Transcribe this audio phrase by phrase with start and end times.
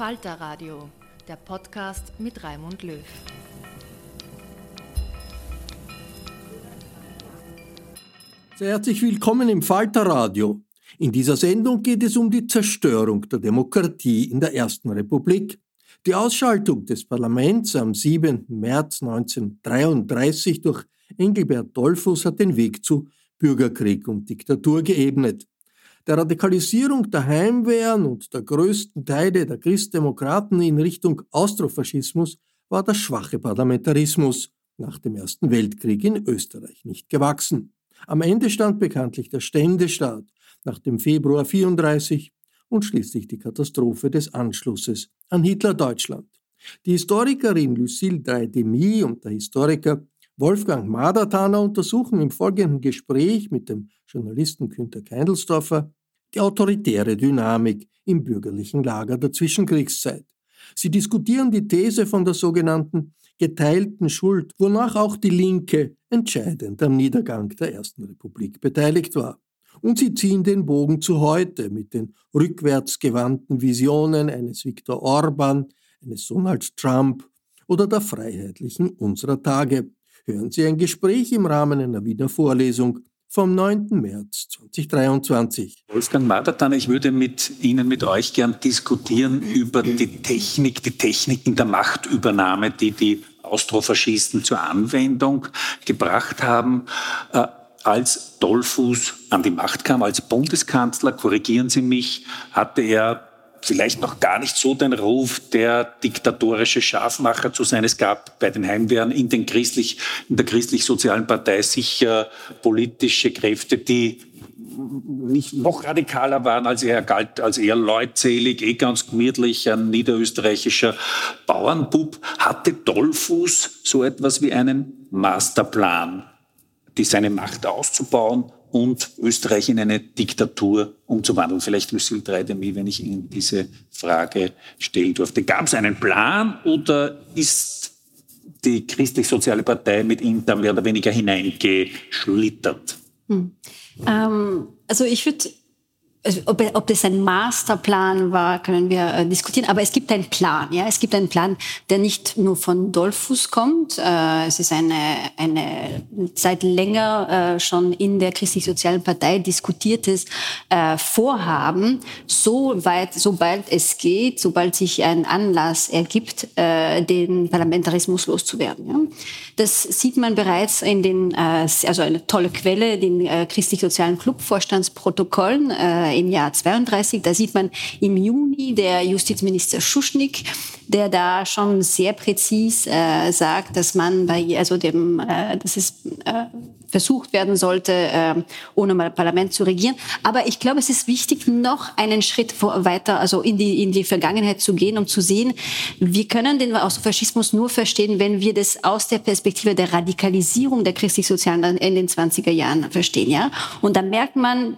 [0.00, 0.88] Falter Radio,
[1.28, 3.04] der Podcast mit Raimund Löw.
[8.56, 10.62] Sehr herzlich willkommen im Falter Radio.
[10.98, 15.60] In dieser Sendung geht es um die Zerstörung der Demokratie in der Ersten Republik.
[16.06, 18.46] Die Ausschaltung des Parlaments am 7.
[18.48, 20.82] März 1933 durch
[21.18, 23.06] Engelbert Dollfuß hat den Weg zu
[23.38, 25.46] Bürgerkrieg und Diktatur geebnet
[26.06, 32.38] der Radikalisierung der Heimwehren und der größten Teile der Christdemokraten in Richtung Austrofaschismus
[32.68, 37.74] war der schwache Parlamentarismus nach dem Ersten Weltkrieg in Österreich nicht gewachsen.
[38.06, 40.24] Am Ende stand bekanntlich der Ständestaat
[40.64, 42.32] nach dem Februar 34
[42.68, 46.28] und schließlich die Katastrophe des Anschlusses an Hitler-Deutschland.
[46.86, 50.06] Die Historikerin Lucille Dreidemi und der Historiker
[50.40, 55.92] Wolfgang Madertaner untersuchen im folgenden Gespräch mit dem Journalisten Günter Keindelsdorfer
[56.34, 60.24] die autoritäre Dynamik im bürgerlichen Lager der Zwischenkriegszeit.
[60.74, 66.96] Sie diskutieren die These von der sogenannten geteilten Schuld, wonach auch die Linke entscheidend am
[66.96, 69.38] Niedergang der Ersten Republik beteiligt war.
[69.82, 75.68] Und sie ziehen den Bogen zu heute mit den rückwärtsgewandten Visionen eines Viktor Orban,
[76.02, 77.28] eines Donald Trump
[77.66, 79.90] oder der Freiheitlichen unserer Tage.
[80.32, 83.88] Hören Sie ein Gespräch im Rahmen einer Wiener Vorlesung vom 9.
[83.90, 85.84] März 2023.
[85.92, 91.56] Wolfgang Madertan, ich würde mit Ihnen, mit euch gern diskutieren über die Technik, die Techniken
[91.56, 95.48] der Machtübernahme, die die Austrofaschisten zur Anwendung
[95.84, 96.86] gebracht haben.
[97.32, 97.46] Äh,
[97.82, 103.29] als Dollfuß an die Macht kam, als Bundeskanzler, korrigieren Sie mich, hatte er
[103.62, 107.84] vielleicht noch gar nicht so den Ruf, der diktatorische Schafmacher zu sein.
[107.84, 109.98] Es gab bei den Heimwehren in, den christlich,
[110.28, 112.28] in der christlich-sozialen Partei sicher
[112.62, 114.20] politische Kräfte, die
[114.76, 120.94] nicht noch radikaler waren als er, galt als eher leutselig, eh ganz gemütlich, ein niederösterreichischer
[121.46, 126.24] Bauernbub, hatte Dollfuß so etwas wie einen Masterplan,
[126.96, 131.60] die seine Macht auszubauen und Österreich in eine Diktatur umzuwandeln.
[131.60, 135.42] Vielleicht Lucille Dreidemi, wenn ich Ihnen diese Frage stellen durfte.
[135.42, 137.92] Gab es einen Plan oder ist
[138.64, 142.96] die christlich-soziale Partei mit ihm da mehr oder weniger hineingeschlittert?
[143.28, 143.52] Hm.
[144.06, 145.48] Ähm, also ich würde
[146.44, 149.68] ob, ob das ein Masterplan war, können wir äh, diskutieren.
[149.68, 150.68] Aber es gibt einen Plan.
[150.70, 151.56] Ja, es gibt einen Plan,
[151.88, 153.98] der nicht nur von Dollfuß kommt.
[153.98, 156.02] Äh, es ist eine eine
[156.34, 160.26] seit länger äh, schon in der christlich-sozialen Partei diskutiertes
[160.68, 168.26] äh, Vorhaben, so weit, sobald es geht, sobald sich ein Anlass ergibt, äh, den Parlamentarismus
[168.26, 168.86] loszuwerden.
[168.86, 168.94] Ja.
[169.56, 175.70] Das sieht man bereits in den, äh, also eine tolle Quelle, den christlich-sozialen Clubvorstandsprotokollen.
[176.10, 177.22] Äh, im Jahr 32.
[177.22, 177.70] Da sieht man
[178.00, 180.44] im Juni der Justizminister Schuschnigg,
[180.88, 185.94] der da schon sehr präzis äh, sagt, dass man bei also dem, äh, dass es
[186.24, 186.46] äh,
[186.88, 188.34] versucht werden sollte, äh,
[188.74, 189.94] ohne mal Parlament zu regieren.
[190.24, 194.02] Aber ich glaube, es ist wichtig, noch einen Schritt weiter, also in die, in die
[194.02, 195.54] Vergangenheit zu gehen, um zu sehen,
[196.00, 200.92] wir können den Faschismus nur verstehen, wenn wir das aus der Perspektive der Radikalisierung der
[200.92, 203.30] christlich-sozialen in den 20er Jahren verstehen.
[203.30, 203.52] Ja?
[203.80, 204.76] Und da merkt man,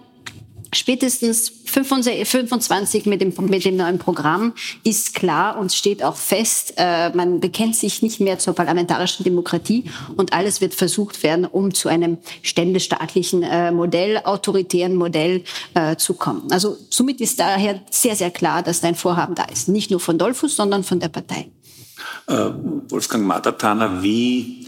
[0.73, 4.53] Spätestens 25 mit dem, mit dem neuen Programm
[4.83, 9.85] ist klar und steht auch fest, äh, man bekennt sich nicht mehr zur parlamentarischen Demokratie
[10.15, 15.43] und alles wird versucht werden, um zu einem ständestaatlichen äh, Modell, autoritären Modell
[15.73, 16.51] äh, zu kommen.
[16.51, 19.69] Also somit ist daher sehr, sehr klar, dass dein Vorhaben da ist.
[19.69, 21.49] Nicht nur von Dollfuß, sondern von der Partei.
[22.27, 22.49] Äh,
[22.89, 24.67] Wolfgang Madatana, wie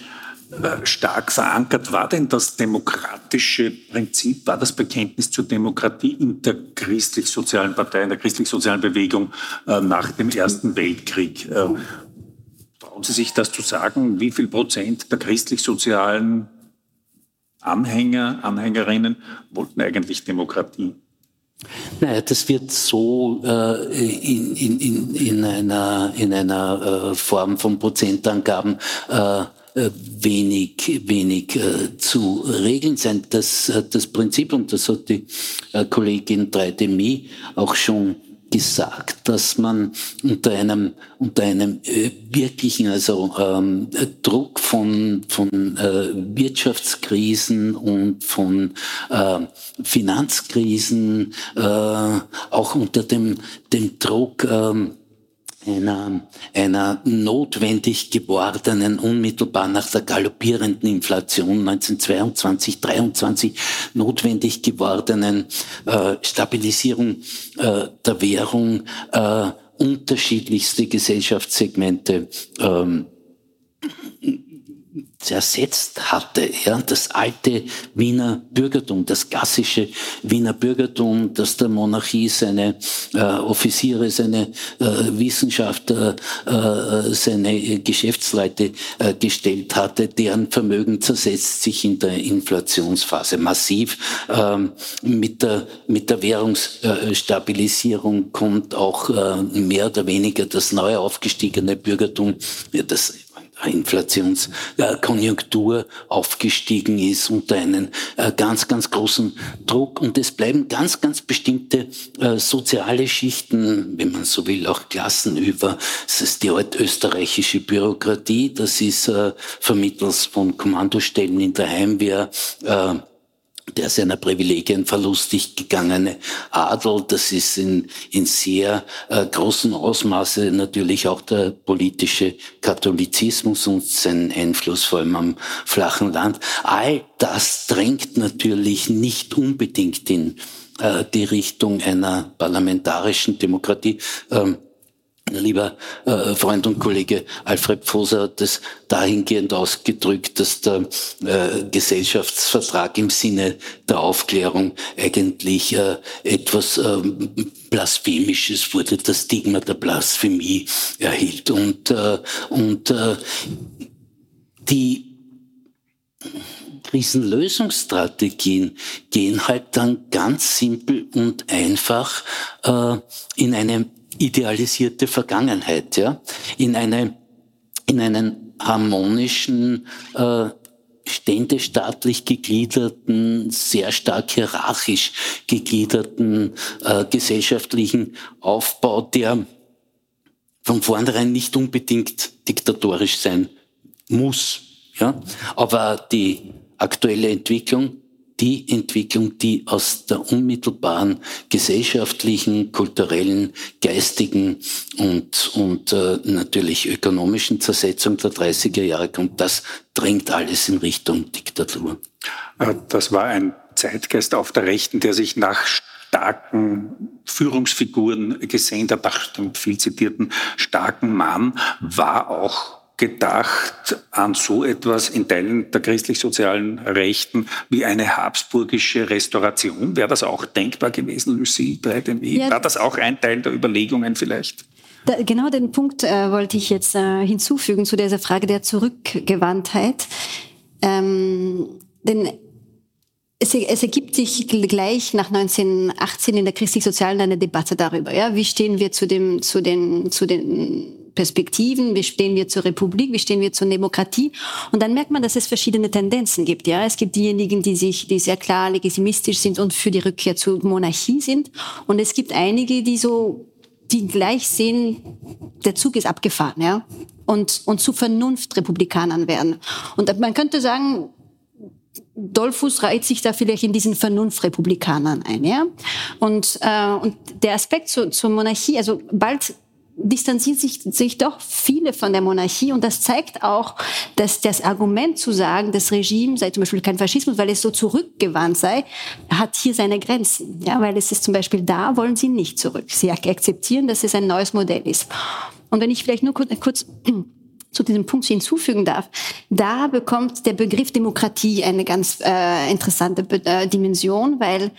[0.83, 7.75] stark verankert war denn das demokratische Prinzip, war das Bekenntnis zur Demokratie in der christlich-sozialen
[7.75, 9.31] Partei, in der christlich-sozialen Bewegung
[9.67, 11.49] äh, nach dem Ersten Weltkrieg?
[11.49, 11.67] Äh,
[12.79, 14.19] trauen Sie sich das zu sagen?
[14.19, 16.47] Wie viel Prozent der christlich-sozialen
[17.61, 19.17] Anhänger, Anhängerinnen
[19.51, 20.95] wollten eigentlich Demokratie?
[21.99, 27.79] Naja, das wird so äh, in, in, in, in einer, in einer äh, Form von
[27.79, 28.77] Prozentangaben
[29.09, 29.45] äh, äh,
[29.75, 33.23] wenig, wenig äh, zu regeln sein.
[33.29, 35.25] Das, äh, das Prinzip, und das hat die
[35.89, 37.25] Kollegin 3DMI
[37.55, 38.15] auch schon
[38.55, 39.91] gesagt, dass man
[40.23, 43.89] unter einem unter einem äh, wirklichen also ähm,
[44.21, 48.73] Druck von von äh, Wirtschaftskrisen und von
[49.09, 49.39] äh,
[49.83, 53.37] Finanzkrisen äh, auch unter dem
[53.73, 54.91] dem Druck ähm,
[55.67, 63.59] einer, einer notwendig gewordenen, unmittelbar nach der galoppierenden Inflation 1922, 23
[63.93, 65.45] notwendig gewordenen
[65.85, 67.17] äh, Stabilisierung
[67.57, 72.29] äh, der Währung äh, unterschiedlichste Gesellschaftssegmente
[72.59, 73.07] ähm,
[75.25, 76.49] zersetzt hatte.
[76.65, 77.63] Ja, das alte
[77.93, 79.87] Wiener Bürgertum, das klassische
[80.23, 82.75] Wiener Bürgertum, das der Monarchie seine
[83.13, 84.85] äh, Offiziere, seine äh,
[85.17, 93.97] Wissenschaftler, äh, seine Geschäftsleute äh, gestellt hatte, deren Vermögen zersetzt sich in der Inflationsphase massiv.
[94.29, 101.75] Ähm, mit, der, mit der Währungsstabilisierung kommt auch äh, mehr oder weniger das neu aufgestiegene
[101.75, 102.35] Bürgertum,
[102.87, 103.24] das
[103.71, 110.01] Inflationskonjunktur aufgestiegen ist unter einen äh, ganz, ganz großen Druck.
[110.01, 111.87] Und es bleiben ganz, ganz bestimmte
[112.19, 115.77] äh, soziale Schichten, wenn man so will, auch Klassen über.
[116.05, 122.29] Das ist die altösterreichische Bürokratie, das ist äh, vermittels von Kommandostellen in der Heimwehr
[123.73, 126.17] der seiner Privilegien verlustig gegangene
[126.51, 127.03] Adel.
[127.07, 134.31] Das ist in, in sehr äh, großem Ausmaße natürlich auch der politische Katholizismus und sein
[134.35, 136.39] Einfluss vor allem am flachen Land.
[136.63, 140.35] All das drängt natürlich nicht unbedingt in
[140.79, 143.97] äh, die Richtung einer parlamentarischen Demokratie.
[144.29, 144.57] Ähm,
[145.31, 145.75] Lieber
[146.05, 150.87] äh, Freund und Kollege Alfred Pfoser hat es dahingehend ausgedrückt, dass der
[151.25, 153.55] äh, Gesellschaftsvertrag im Sinne
[153.89, 156.97] der Aufklärung eigentlich äh, etwas äh,
[157.71, 160.67] Blasphemisches wurde, das Stigma der Blasphemie
[160.99, 161.49] erhielt.
[161.49, 163.15] Und, äh, und äh,
[164.69, 165.05] die
[166.83, 168.77] Krisenlösungsstrategien
[169.09, 172.23] gehen halt dann ganz simpel und einfach
[172.63, 172.97] äh,
[173.37, 176.21] in eine idealisierte Vergangenheit, ja,
[176.57, 177.17] in eine,
[177.85, 180.49] in einen harmonischen, äh,
[181.07, 185.11] ständestaatlich gegliederten, sehr stark hierarchisch
[185.47, 186.53] gegliederten
[186.83, 189.45] äh, gesellschaftlichen Aufbau, der
[190.63, 193.49] von vornherein nicht unbedingt diktatorisch sein
[194.09, 194.61] muss.
[194.99, 195.21] Ja?
[195.55, 197.97] Aber die aktuelle Entwicklung
[198.39, 204.57] die Entwicklung, die aus der unmittelbaren gesellschaftlichen, kulturellen, geistigen
[204.97, 209.63] und, und äh, natürlich ökonomischen Zersetzung der 30er Jahre kommt, das
[209.93, 211.99] drängt alles in Richtung Diktatur.
[212.59, 218.87] Äh, das war ein Zeitgeist auf der Rechten, der sich nach starken Führungsfiguren gesehen.
[218.87, 218.99] Der
[219.53, 227.47] viel zitierten starken Mann war auch gedacht an so etwas in Teilen der christlich-sozialen Rechten
[227.69, 229.95] wie eine habsburgische Restauration?
[229.95, 232.39] Wäre das auch denkbar gewesen, Lucie Breitenweg?
[232.39, 234.65] Ja, War das auch ein Teil der Überlegungen vielleicht?
[235.05, 240.07] Da, genau den Punkt äh, wollte ich jetzt äh, hinzufügen zu dieser Frage der Zurückgewandtheit.
[240.81, 241.67] Ähm,
[242.03, 242.29] denn
[243.39, 248.13] es, es, ergibt sich gleich nach 1918 in der christlich-sozialen eine Debatte darüber.
[248.13, 252.65] Ja, wie stehen wir zu dem, zu den, zu den Perspektiven, wie stehen wir zur
[252.65, 254.31] Republik, wie stehen wir zur Demokratie.
[254.71, 256.67] Und dann merkt man, dass es verschiedene Tendenzen gibt.
[256.67, 260.35] Ja, es gibt diejenigen, die sich, die sehr klar legitimistisch sind und für die Rückkehr
[260.35, 261.51] zur Monarchie sind.
[261.87, 263.45] Und es gibt einige, die so,
[263.91, 265.01] die gleich sehen,
[265.63, 266.85] der Zug ist abgefahren, ja,
[267.25, 269.57] und, und zu Vernunftrepublikanern werden.
[269.95, 271.09] Und man könnte sagen,
[272.15, 275.65] Dollfuß reiht sich da vielleicht in diesen Vernunftrepublikanern ein, ja.
[276.19, 279.53] Und, äh, und der Aspekt zu, zur Monarchie, also bald
[279.97, 283.75] distanzieren sich, sich doch viele von der Monarchie und das zeigt auch,
[284.15, 287.71] dass das Argument zu sagen, das Regime sei zum Beispiel kein Faschismus, weil es so
[287.71, 288.83] zurückgewandt sei,
[289.29, 290.61] hat hier seine Grenzen.
[290.61, 292.85] Ja, weil es ist zum Beispiel da, wollen sie nicht zurück.
[292.87, 295.07] Sie akzeptieren, dass es ein neues Modell ist.
[295.69, 296.85] Und wenn ich vielleicht nur kurz, kurz
[297.75, 299.09] zu diesem Punkt hinzufügen darf,
[299.49, 304.71] da bekommt der Begriff Demokratie eine ganz äh, interessante äh, Dimension, weil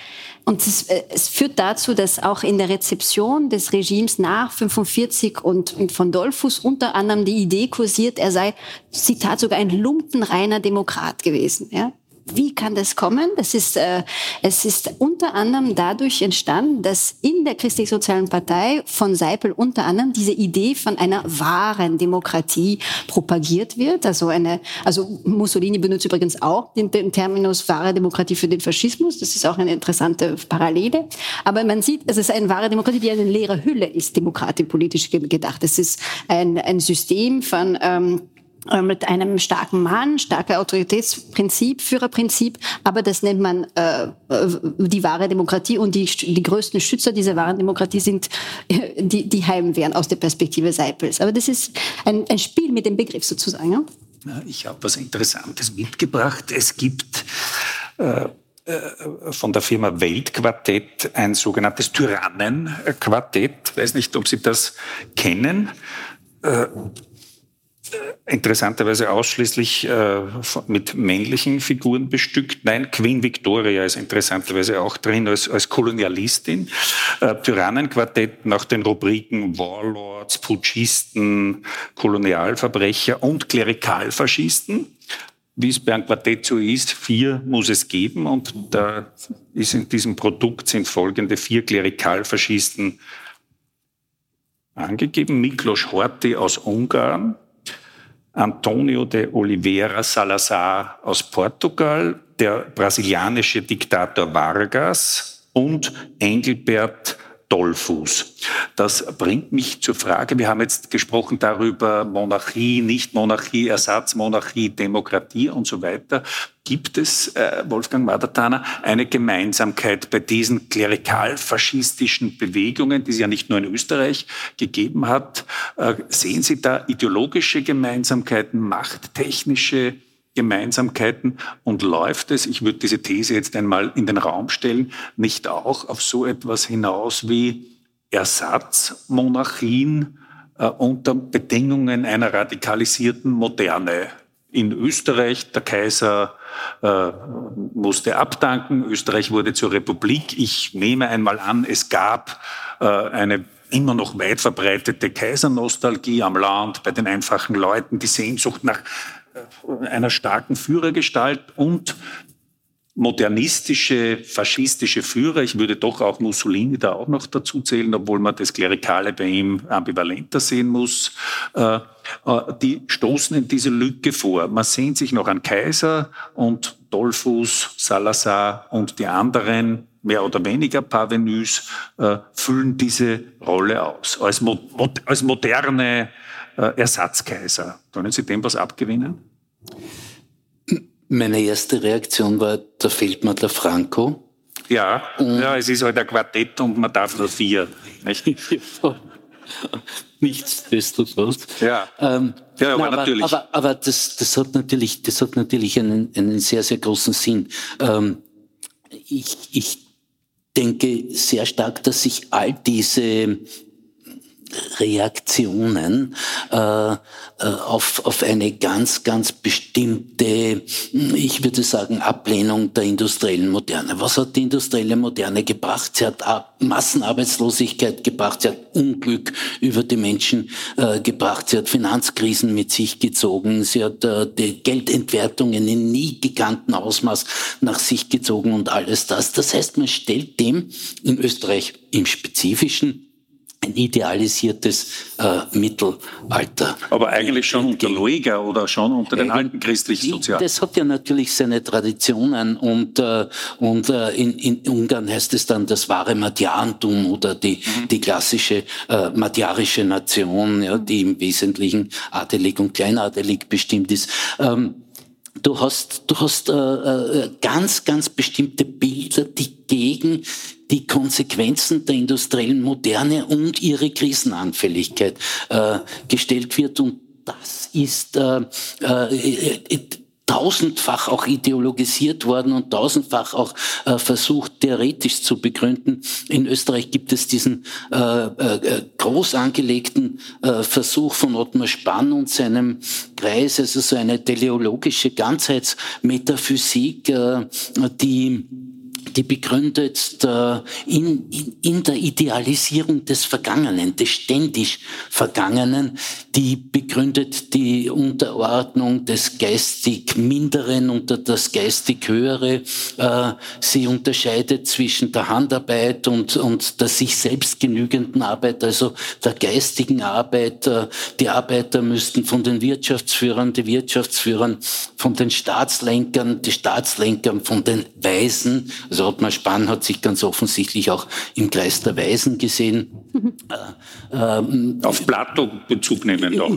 [0.45, 5.45] und es, äh, es, führt dazu, dass auch in der Rezeption des Regimes nach 45
[5.45, 8.55] und, und von Dollfuß unter anderem die Idee kursiert, er sei,
[8.91, 11.69] Zitat, sogar ein lumpenreiner Demokrat gewesen.
[11.71, 11.93] Ja?
[12.33, 13.31] Wie kann das kommen?
[13.37, 14.03] Das ist, äh,
[14.43, 20.13] es ist unter anderem dadurch entstanden, dass in der Christlich-Sozialen Partei von Seipel unter anderem
[20.13, 24.05] diese Idee von einer wahren Demokratie propagiert wird.
[24.05, 29.19] Also eine, also Mussolini benutzt übrigens auch den, den Terminus wahre Demokratie für den Faschismus.
[29.21, 31.09] Das ist auch eine interessante Parallele.
[31.45, 35.11] Aber man sieht, es ist eine wahre Demokratie, die eine leere Hülle ist, demokratisch politisch
[35.11, 35.63] gedacht.
[35.63, 38.36] Es ist ein, ein System von ähm, äh,
[38.83, 45.29] mit einem starken Mann, starke Autoritätsprinzip, Führerprinzip, aber das nennt man äh, äh, die wahre
[45.29, 48.29] Demokratie und die, die größten Schützer dieser wahren Demokratie sind
[48.69, 51.21] äh, die, die Heimwehren aus der Perspektive Seipels.
[51.21, 51.73] Aber das ist
[52.05, 53.73] ein, ein Spiel mit dem Begriff sozusagen.
[53.73, 53.83] Ja?
[54.47, 56.51] Ich habe was Interessantes mitgebracht.
[56.51, 57.25] Es gibt
[57.99, 58.27] äh,
[59.31, 63.71] von der Firma Weltquartett ein sogenanntes Tyrannenquartett.
[63.71, 64.75] Ich weiß nicht, ob Sie das
[65.15, 65.71] kennen
[68.27, 70.21] interessanterweise ausschließlich äh,
[70.67, 72.65] mit männlichen Figuren bestückt.
[72.65, 76.69] Nein, Queen Victoria ist interessanterweise auch drin als, als Kolonialistin.
[77.21, 81.65] Äh, Tyrannenquartett nach den Rubriken Warlords, Putschisten,
[81.95, 84.87] Kolonialverbrecher und Klerikalfaschisten.
[85.59, 89.11] Wie es bei einem Quartett so ist, vier muss es geben und da
[89.55, 93.01] ist in diesem Produkt sind folgende vier Klerikalfaschisten
[94.75, 95.41] angegeben.
[95.41, 97.37] Miklos Horthy aus Ungarn,
[98.37, 107.17] Antonio de Oliveira Salazar aus Portugal, der brasilianische Diktator Vargas und Engelbert
[107.49, 108.35] Dollfuß.
[108.75, 115.67] Das bringt mich zur Frage, wir haben jetzt gesprochen darüber, Monarchie, Nicht-Monarchie, Ersatzmonarchie, Demokratie und
[115.67, 116.25] so weiter.
[116.65, 123.49] Gibt es, äh, Wolfgang Madatana, eine Gemeinsamkeit bei diesen klerikal-faschistischen Bewegungen, die es ja nicht
[123.49, 124.27] nur in Österreich
[124.57, 125.45] gegeben hat?
[125.77, 129.95] Äh, sehen Sie da ideologische Gemeinsamkeiten, machttechnische
[130.37, 135.49] Gemeinsamkeiten und läuft es, ich würde diese These jetzt einmal in den Raum stellen, nicht
[135.49, 137.67] auch auf so etwas hinaus wie
[138.11, 140.19] Ersatzmonarchien
[140.59, 144.07] äh, unter Bedingungen einer radikalisierten Moderne?
[144.53, 146.35] In Österreich, der Kaiser
[146.81, 147.11] äh,
[147.75, 150.39] musste abdanken, Österreich wurde zur Republik.
[150.39, 152.41] Ich nehme einmal an, es gab
[152.81, 158.65] äh, eine immer noch weit verbreitete Kaisernostalgie am Land, bei den einfachen Leuten, die Sehnsucht
[158.65, 158.81] nach
[159.91, 161.97] einer starken Führergestalt und
[162.97, 165.43] modernistische, faschistische Führer.
[165.43, 169.27] Ich würde doch auch Mussolini da auch noch dazu zählen, obwohl man das Klerikale bei
[169.27, 171.13] ihm ambivalenter sehen muss.
[171.55, 171.81] Äh, äh,
[172.63, 174.49] die stoßen in diese Lücke vor.
[174.49, 180.81] Man sehnt sich noch an Kaiser und Dollfuß, Salazar und die anderen mehr oder weniger
[180.81, 184.43] Parvenus äh, füllen diese Rolle aus als,
[185.05, 186.09] als moderne
[186.57, 187.79] Ersatzkaiser.
[187.93, 189.26] Können Sie dem was abgewinnen?
[191.09, 194.25] Meine erste Reaktion war, da fehlt mir der Franco.
[194.69, 197.69] Ja, ja es ist halt ein Quartett und man darf nur vier.
[198.05, 198.25] Nicht?
[200.21, 201.47] Nichtsdestotrotz.
[201.61, 203.25] Ja, ähm, ja aber, aber, natürlich.
[203.25, 207.49] Aber, aber das, das, hat natürlich, das hat natürlich einen, einen sehr, sehr großen Sinn.
[207.79, 208.23] Ähm,
[208.91, 209.87] ich, ich
[210.57, 213.39] denke sehr stark, dass sich all diese
[214.79, 216.15] Reaktionen
[216.51, 216.97] äh, äh,
[217.39, 220.63] auf, auf eine ganz, ganz bestimmte,
[220.93, 224.01] ich würde sagen, Ablehnung der industriellen Moderne.
[224.01, 225.97] Was hat die industrielle Moderne gebracht?
[225.97, 226.23] Sie hat
[226.61, 233.01] Massenarbeitslosigkeit gebracht, sie hat Unglück über die Menschen äh, gebracht, sie hat Finanzkrisen mit sich
[233.01, 237.25] gezogen, sie hat äh, die Geldentwertungen in nie gekannten Ausmaß
[237.61, 239.33] nach sich gezogen und alles das.
[239.33, 240.71] Das heißt, man stellt dem
[241.03, 243.06] in Österreich im Spezifischen
[243.67, 244.87] ein idealisiertes
[245.19, 246.77] äh, Mittelalter.
[246.91, 250.43] Aber eigentlich schon unter Lueger oder schon unter den alten christlichen Sozialen.
[250.43, 253.27] Das hat ja natürlich seine Traditionen und, äh,
[253.59, 257.89] und äh, in, in Ungarn heißt es dann das wahre Madjarentum oder die, mhm.
[257.89, 264.09] die klassische äh, madjarische Nation, ja, die im Wesentlichen adelig und kleinadelig bestimmt ist.
[264.39, 264.77] Ähm,
[265.43, 270.23] Du hast, du hast äh, äh, ganz, ganz bestimmte Bilder, die gegen
[270.71, 275.17] die Konsequenzen der industriellen Moderne und ihre Krisenanfälligkeit
[275.49, 276.81] äh, gestellt wird.
[276.81, 278.41] Und das ist äh,
[278.83, 279.79] äh, äh
[280.27, 283.55] tausendfach auch ideologisiert worden und tausendfach auch
[283.85, 286.03] äh, versucht, theoretisch zu begründen.
[286.29, 292.29] In Österreich gibt es diesen äh, äh, groß angelegten äh, Versuch von Ottmar Spann und
[292.29, 292.81] seinem
[293.15, 297.47] Kreis, also so eine teleologische Ganzheitsmetaphysik, äh,
[298.01, 298.49] die
[299.15, 305.99] die begründet äh, in, in, in der Idealisierung des Vergangenen, des ständig Vergangenen,
[306.35, 312.63] die begründet die Unterordnung des geistig Minderen unter das geistig Höhere.
[312.97, 318.95] Äh, sie unterscheidet zwischen der Handarbeit und, und der sich selbst genügenden Arbeit, also
[319.25, 320.67] der geistigen Arbeit.
[320.67, 320.89] Äh,
[321.21, 324.59] die Arbeiter müssten von den Wirtschaftsführern, die Wirtschaftsführern
[324.97, 330.91] von den Staatslenkern, die Staatslenkern von den Weisen, also Ottmar Spann hat sich ganz offensichtlich
[330.91, 332.91] auch im Kreis der Weisen gesehen.
[333.49, 336.55] Äh, ähm, Auf Plato Bezug nehmen doch.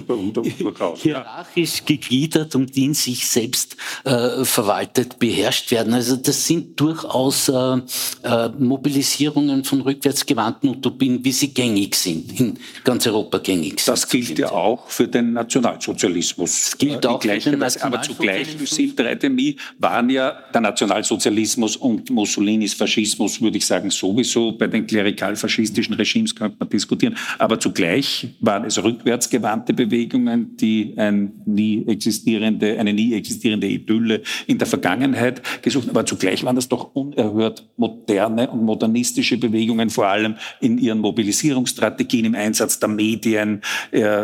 [0.59, 0.99] durchaus.
[1.01, 5.93] Hierarchisch gegliedert und in sich selbst äh, verwaltet, beherrscht werden.
[5.93, 7.77] Also das sind durchaus äh,
[8.23, 13.93] äh, Mobilisierungen von rückwärtsgewandten Utopien, wie sie gängig sind, in ganz Europa gängig sind.
[13.93, 16.61] Das gilt ja auch für den Nationalsozialismus.
[16.71, 17.81] Das gilt auch für den Nationalsozialismus.
[17.81, 23.89] Aber zugleich, Lucille Dreidemi, waren ja der Nationalsozialismus und Mussolini Mussolinis Faschismus, würde ich sagen,
[23.89, 24.51] sowieso.
[24.51, 27.15] Bei den klerikal-faschistischen Regimes könnte man diskutieren.
[27.39, 34.59] Aber zugleich waren es rückwärtsgewandte Bewegungen, die ein nie existierende, eine nie existierende Idylle in
[34.59, 35.97] der Vergangenheit gesucht haben.
[35.97, 42.25] Aber zugleich waren das doch unerhört moderne und modernistische Bewegungen, vor allem in ihren Mobilisierungsstrategien,
[42.25, 44.23] im Einsatz der Medien, äh,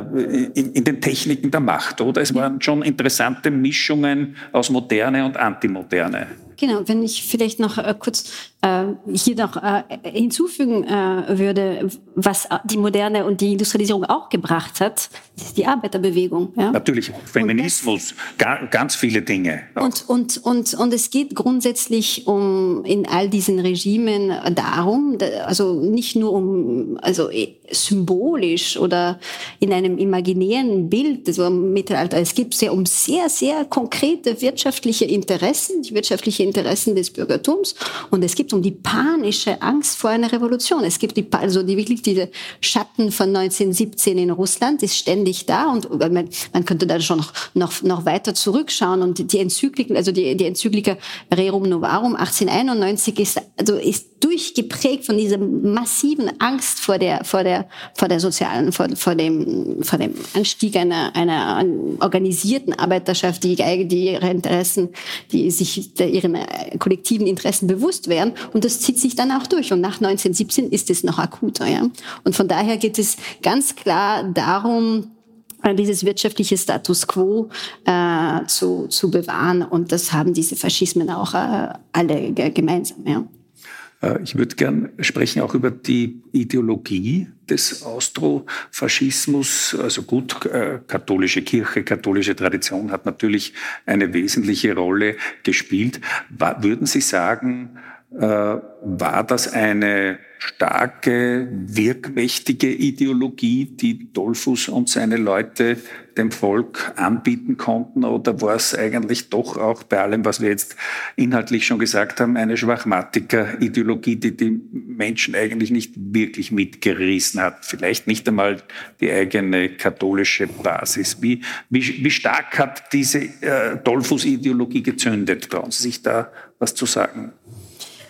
[0.54, 2.22] in, in den Techniken der Macht, oder?
[2.22, 6.28] Es waren schon interessante Mischungen aus Moderne und Antimoderne.
[6.58, 8.32] Genau, wenn ich vielleicht noch äh, kurz
[8.66, 14.80] äh, hier noch äh, hinzufügen äh, würde, was die Moderne und die Industrialisierung auch gebracht
[14.80, 16.54] hat, ist die Arbeiterbewegung.
[16.56, 16.72] Ja?
[16.72, 19.64] Natürlich, Feminismus, das, ganz viele Dinge.
[19.76, 26.16] Und, und, und, und es geht grundsätzlich um in all diesen Regimen darum, also nicht
[26.16, 29.20] nur um also eh, symbolisch oder
[29.60, 35.06] in einem imaginären Bild, so im Mittelalter, es geht sehr um sehr, sehr konkrete wirtschaftliche
[35.06, 37.76] Interessen, die wirtschaftliche Interessen des Bürgertums.
[38.12, 40.84] Und es gibt um die panische Angst vor einer Revolution.
[40.84, 42.30] Es gibt die, also die, wirklich diese
[42.62, 45.72] Schatten von 1917 in Russland ist ständig da.
[45.72, 49.02] Und man, man könnte da schon noch, noch, noch weiter zurückschauen.
[49.02, 50.98] Und die Enzykliken, also die, die Enzyklika
[51.34, 57.68] Rerum Novarum 1891 ist, also ist durchgeprägt von dieser massiven Angst vor der, vor der,
[57.94, 61.64] vor der sozialen, vor, vor dem, vor dem Anstieg einer, einer
[62.00, 64.90] organisierten Arbeiterschaft, die, die ihre Interessen,
[65.32, 68.34] die sich der, ihren kollektiven Interessen bewusst wären.
[68.54, 69.72] Und das zieht sich dann auch durch.
[69.74, 71.88] Und nach 1917 ist es noch akuter, ja.
[72.24, 75.12] Und von daher geht es ganz klar darum,
[75.74, 77.50] dieses wirtschaftliche Status quo
[77.86, 79.64] äh, zu, zu bewahren.
[79.64, 82.98] Und das haben diese Faschismen auch äh, alle gemeinsam.
[83.08, 83.24] Ja.
[84.02, 89.78] Äh, ich würde gern sprechen auch über die Ideologie des Austrofaschismus.
[89.82, 93.54] Also gut, äh, katholische Kirche, katholische Tradition hat natürlich
[93.86, 96.02] eine wesentliche Rolle gespielt.
[96.30, 97.78] Würden Sie sagen,
[98.12, 105.78] äh, war das eine starke, wirkmächtige Ideologie, die Dollfuß und seine Leute
[106.18, 108.04] dem Volk anbieten konnten?
[108.04, 110.76] Oder war es eigentlich doch auch bei allem, was wir jetzt
[111.16, 117.66] inhaltlich schon gesagt haben, eine Schwachmatiker-Ideologie, die die Menschen eigentlich nicht wirklich mitgerissen hat?
[117.66, 118.62] Vielleicht nicht einmal
[119.02, 121.22] die eigene katholische Basis.
[121.22, 125.50] Wie, wie, wie stark hat diese äh, Dollfuß-Ideologie gezündet?
[125.50, 127.34] Trauen Sie sich da was zu sagen?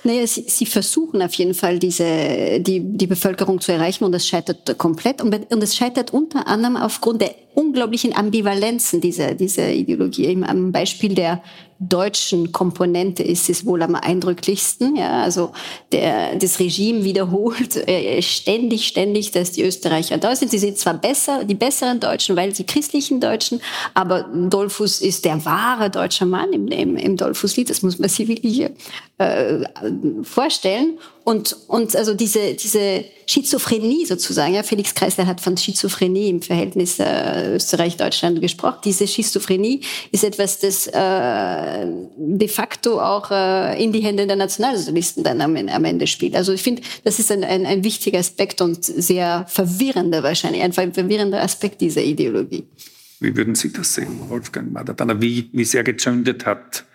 [0.06, 4.28] Naja, sie, sie versuchen auf jeden Fall, diese, die, die Bevölkerung zu erreichen und das
[4.28, 5.20] scheitert komplett.
[5.22, 10.38] Und, und es scheitert unter anderem aufgrund der unglaublichen Ambivalenzen dieser, dieser Ideologie.
[10.46, 11.42] Am Beispiel der
[11.80, 14.96] deutschen Komponente ist es wohl am eindrücklichsten.
[14.96, 15.52] Ja, also
[15.92, 20.52] der, das Regime wiederholt äh, ständig, ständig, dass die Österreicher da sind.
[20.52, 23.62] Sie sind zwar besser, die besseren Deutschen, weil sie christlichen Deutschen,
[23.94, 27.70] aber Dollfuß ist der wahre deutsche Mann im, im, im Dollfuß-Lied.
[27.70, 28.70] Das muss man sich wirklich
[29.18, 29.64] äh,
[30.24, 30.98] vorstellen.
[31.26, 37.00] Und, und also diese, diese Schizophrenie sozusagen, ja, Felix Kreisler hat von Schizophrenie im Verhältnis
[37.00, 38.78] äh, Österreich-Deutschland gesprochen.
[38.86, 45.24] Diese Schizophrenie ist etwas, das äh, de facto auch äh, in die Hände der Nationalsozialisten
[45.24, 46.36] dann am, am Ende spielt.
[46.36, 50.74] Also ich finde, das ist ein, ein, ein wichtiger Aspekt und sehr verwirrender wahrscheinlich, ein
[50.74, 52.68] verwirrender Aspekt dieser Ideologie.
[53.20, 55.20] Wie würden Sie das sehen, Wolfgang Madadana?
[55.20, 56.86] Wie, wie sehr gezündet hat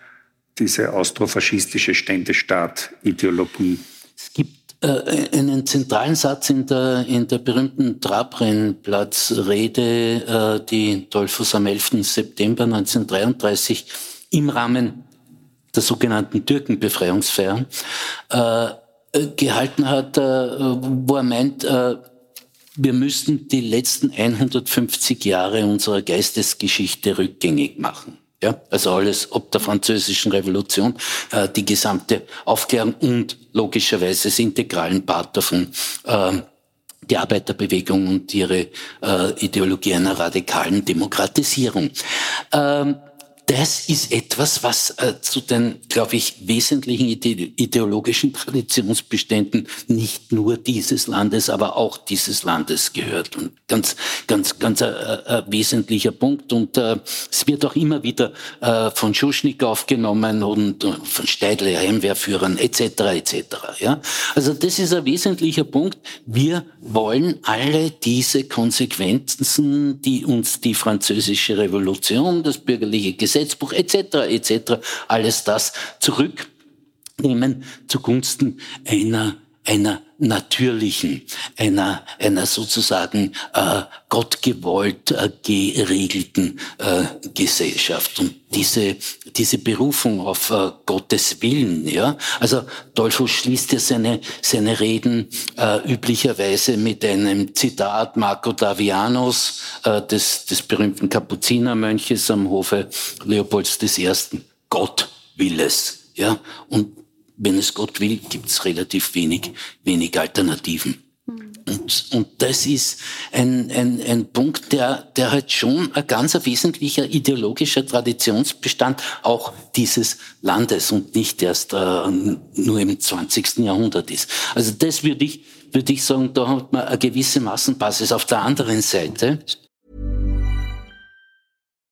[0.57, 3.79] diese austrofaschistische Ständestaat-Ideologie?
[4.23, 11.55] Es gibt äh, einen zentralen Satz in der, in der berühmten Trabrennplatzrede, äh, die Dolphus
[11.55, 12.03] am 11.
[12.03, 13.85] September 1933
[14.31, 15.05] im Rahmen
[15.73, 17.65] der sogenannten Türkenbefreiungsfeier
[18.29, 18.67] äh,
[19.35, 21.95] gehalten hat, äh, wo er meint, äh,
[22.75, 28.17] wir müssten die letzten 150 Jahre unserer Geistesgeschichte rückgängig machen.
[28.43, 30.95] Ja, also alles ob der französischen Revolution,
[31.31, 35.71] äh, die gesamte Aufklärung und logischerweise das integralen Part davon,
[36.05, 36.31] äh,
[37.09, 38.67] die Arbeiterbewegung und ihre
[39.01, 41.91] äh, Ideologie einer radikalen Demokratisierung.
[42.51, 42.95] Ähm,
[43.47, 50.55] das ist etwas, was äh, zu den, glaube ich, wesentlichen ide ideologischen Traditionsbeständen nicht nur
[50.55, 53.35] dieses Landes, aber auch dieses Landes gehört.
[53.35, 56.53] Und ganz, ganz, ganz äh, äh, wesentlicher Punkt.
[56.53, 56.97] Und äh,
[57.29, 63.01] es wird auch immer wieder äh, von Schuschnigg aufgenommen und äh, von Steidler, Heimwehrführern etc.
[63.01, 63.43] etc.
[63.79, 64.01] Ja?
[64.33, 65.97] Also das ist ein wesentlicher Punkt.
[66.25, 73.95] Wir wollen alle diese Konsequenzen, die uns die französische Revolution, das bürgerliche Gesetz, Gesetzbuch etc.
[74.29, 74.73] etc.
[75.07, 81.23] alles das zurücknehmen zugunsten einer einer natürlichen,
[81.57, 87.03] einer, einer sozusagen äh, gottgewollt äh, geregelten äh,
[87.33, 88.19] Gesellschaft.
[88.19, 88.97] Und diese,
[89.35, 95.79] diese Berufung auf äh, Gottes Willen, ja, also Dolphus schließt ja seine, seine Reden äh,
[95.91, 102.89] üblicherweise mit einem Zitat Marco Davianus, äh, des, des berühmten Kapuzinermönches am Hofe
[103.25, 104.11] Leopolds I.
[104.69, 105.97] Gott will es.
[106.13, 107.00] Ja, und
[107.41, 109.51] wenn es Gott will, gibt es relativ wenig,
[109.83, 111.03] wenig Alternativen.
[111.67, 112.99] Und, und das ist
[113.31, 120.17] ein, ein, ein Punkt, der, der halt schon ein ganz wesentlicher ideologischer Traditionsbestand auch dieses
[120.41, 121.77] Landes und nicht erst äh,
[122.55, 123.59] nur im 20.
[123.59, 124.29] Jahrhundert ist.
[124.55, 128.11] Also das würde ich, würde ich sagen, da hat man eine gewisse Massenbasis.
[128.11, 129.39] Auf der anderen Seite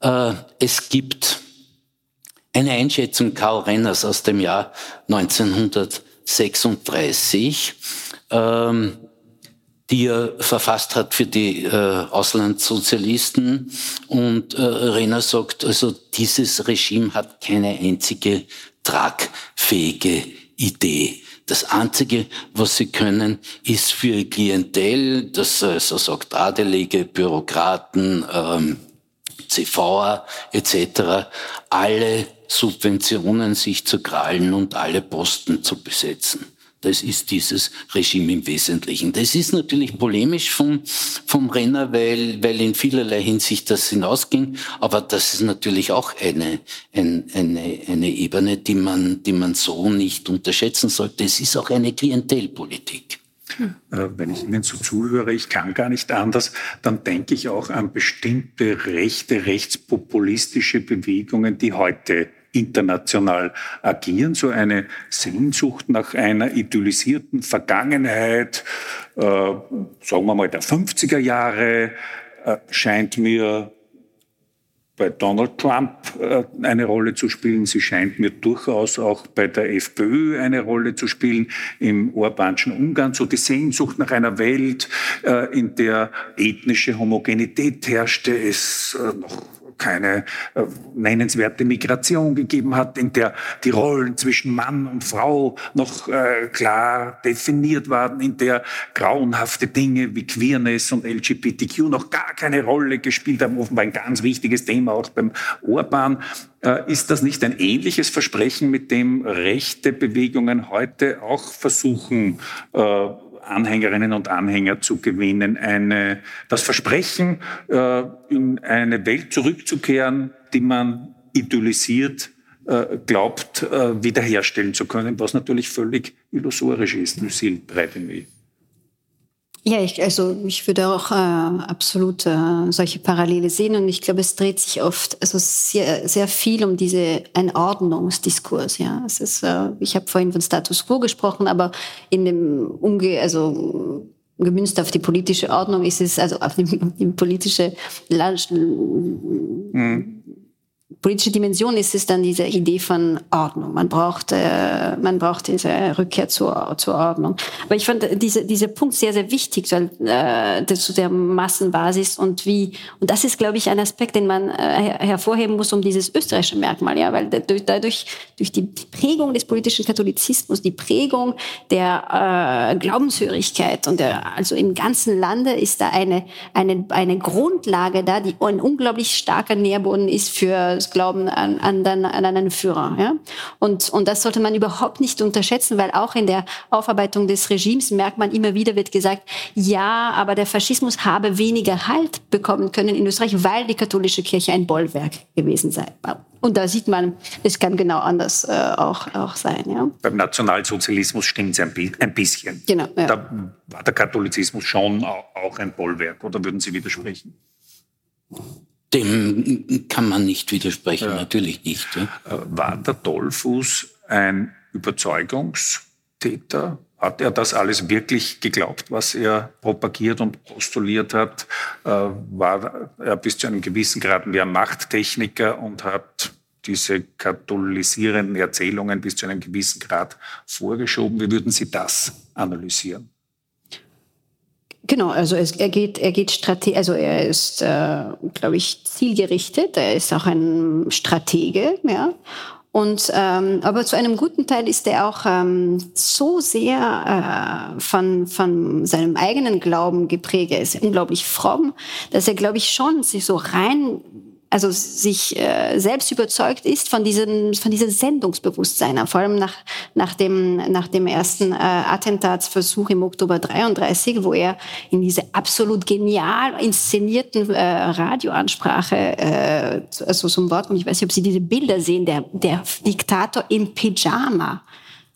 [0.00, 1.40] Äh, es gibt
[2.52, 4.72] eine Einschätzung Karl Renners aus dem Jahr
[5.08, 7.74] 1936,
[8.30, 8.98] ähm,
[9.90, 13.72] die er verfasst hat für die äh, Auslandssozialisten.
[14.08, 18.44] Und äh, Renner sagt, also dieses Regime hat keine einzige
[18.84, 20.24] tragfähige
[20.56, 21.22] Idee.
[21.46, 28.76] Das Einzige, was sie können, ist für Klientel, das also sagt Adelige, Bürokraten, ähm,
[29.46, 31.28] CVA etc.,
[31.70, 36.46] alle Subventionen sich zu krallen und alle Posten zu besetzen.
[36.80, 39.12] Das ist dieses Regime im Wesentlichen.
[39.12, 40.80] Das ist natürlich polemisch vom,
[41.26, 44.56] vom Renner, weil, weil in vielerlei Hinsicht das hinausging.
[44.78, 46.60] Aber das ist natürlich auch eine,
[46.92, 51.24] eine, eine, eine Ebene, die man, die man so nicht unterschätzen sollte.
[51.24, 53.18] Es ist auch eine Klientelpolitik.
[53.58, 57.70] Äh, wenn ich Ihnen so zuhöre, ich kann gar nicht anders, dann denke ich auch
[57.70, 67.42] an bestimmte rechte, rechtspopulistische Bewegungen, die heute international agieren, so eine Sehnsucht nach einer idealisierten
[67.42, 68.64] Vergangenheit,
[69.16, 71.92] äh, sagen wir mal der 50er Jahre,
[72.44, 73.72] äh, scheint mir
[74.98, 77.66] bei Donald Trump äh, eine Rolle zu spielen.
[77.66, 83.14] Sie scheint mir durchaus auch bei der FPÖ eine Rolle zu spielen im orbanschen Ungarn.
[83.14, 84.88] So die Sehnsucht nach einer Welt,
[85.22, 90.62] äh, in der ethnische Homogenität herrschte, es noch keine äh,
[90.94, 97.20] nennenswerte Migration gegeben hat, in der die Rollen zwischen Mann und Frau noch äh, klar
[97.24, 98.62] definiert waren, in der
[98.94, 104.22] grauenhafte Dinge wie Queerness und LGBTQ noch gar keine Rolle gespielt haben, offenbar ein ganz
[104.22, 106.22] wichtiges Thema auch beim Orban.
[106.60, 112.40] Äh, ist das nicht ein ähnliches Versprechen, mit dem rechte Bewegungen heute auch versuchen,
[112.72, 113.08] äh,
[113.48, 121.14] Anhängerinnen und Anhänger zu gewinnen, eine, das Versprechen, äh, in eine Welt zurückzukehren, die man
[121.32, 122.30] idealisiert
[122.66, 128.26] äh, glaubt, äh, wiederherstellen zu können, was natürlich völlig illusorisch ist, Lucille Breitenweg.
[129.64, 134.20] Ja, ich, also ich würde auch äh, absolut äh, solche Parallele sehen und ich glaube,
[134.20, 138.78] es dreht sich oft also sehr, sehr viel um diese Einordnungsdiskurs.
[138.78, 141.72] Ja, es ist, äh, ich habe vorhin von Status Quo gesprochen, aber
[142.08, 144.06] in dem Umge also
[144.38, 146.64] gemünzt auf die politische Ordnung ist es also auf die,
[147.16, 147.74] politische
[149.72, 150.17] mhm
[151.00, 153.72] politische Dimension ist es dann diese Idee von Ordnung.
[153.72, 157.36] Man braucht, äh, man braucht diese Rückkehr zur, zur Ordnung.
[157.64, 162.46] Aber ich fand diese, dieser Punkt sehr, sehr wichtig weil, äh, zu der Massenbasis und
[162.46, 166.12] wie, und das ist, glaube ich, ein Aspekt, den man äh, hervorheben muss um dieses
[166.12, 168.06] österreichische Merkmal, ja, weil dadurch,
[168.36, 171.34] durch die Prägung des politischen Katholizismus, die Prägung
[171.70, 178.02] der äh, Glaubenshörigkeit und der, also im ganzen Lande ist da eine, eine, eine Grundlage
[178.02, 182.96] da, die ein unglaublich starker Nährboden ist für das Glauben an, an, an einen Führer.
[182.98, 183.12] Ja?
[183.58, 187.90] Und, und das sollte man überhaupt nicht unterschätzen, weil auch in der Aufarbeitung des Regimes
[187.90, 189.22] merkt man immer wieder, wird gesagt,
[189.54, 194.52] ja, aber der Faschismus habe weniger Halt bekommen können in Österreich, weil die katholische Kirche
[194.52, 195.86] ein Bollwerk gewesen sei.
[196.40, 199.64] Und da sieht man, es kann genau anders äh, auch, auch sein.
[199.66, 199.90] Ja.
[200.02, 202.62] Beim Nationalsozialismus stimmt es ein, ein, bisschen.
[202.66, 203.06] Genau, ja.
[203.06, 207.34] Da war der Katholizismus schon auch ein Bollwerk, oder würden Sie widersprechen?
[208.94, 211.16] Dem kann man nicht widersprechen, ja.
[211.16, 211.88] natürlich nicht.
[211.94, 212.02] Ja.
[212.02, 216.78] Äh, war der Dollfuß ein Überzeugungstäter?
[216.96, 221.46] Hat er das alles wirklich geglaubt, was er propagiert und postuliert hat?
[221.84, 226.32] Äh, war er bis zu einem gewissen Grad mehr Machttechniker und hat
[226.64, 231.20] diese katholisierenden Erzählungen bis zu einem gewissen Grad vorgeschoben?
[231.20, 233.10] Wie würden Sie das analysieren?
[234.88, 239.76] Genau, also es, er geht, er geht strate also er ist, äh, glaube ich, zielgerichtet.
[239.76, 242.14] Er ist auch ein Stratege, ja.
[242.72, 248.26] Und ähm, aber zu einem guten Teil ist er auch ähm, so sehr äh, von
[248.26, 250.52] von seinem eigenen Glauben geprägt.
[250.52, 251.74] Er ist unglaublich fromm,
[252.10, 254.00] dass er, glaube ich, schon sich so rein
[254.50, 259.54] also sich äh, selbst überzeugt ist von diesem von diesem Sendungsbewusstsein, vor allem nach
[259.94, 264.56] nach dem nach dem ersten äh, Attentatsversuch im Oktober 33, wo er
[264.90, 270.80] in diese absolut genial inszenierten äh, Radioansprache äh, also zum Wort kommt.
[270.80, 274.62] Ich weiß nicht, ob Sie diese Bilder sehen, der der Diktator im Pyjama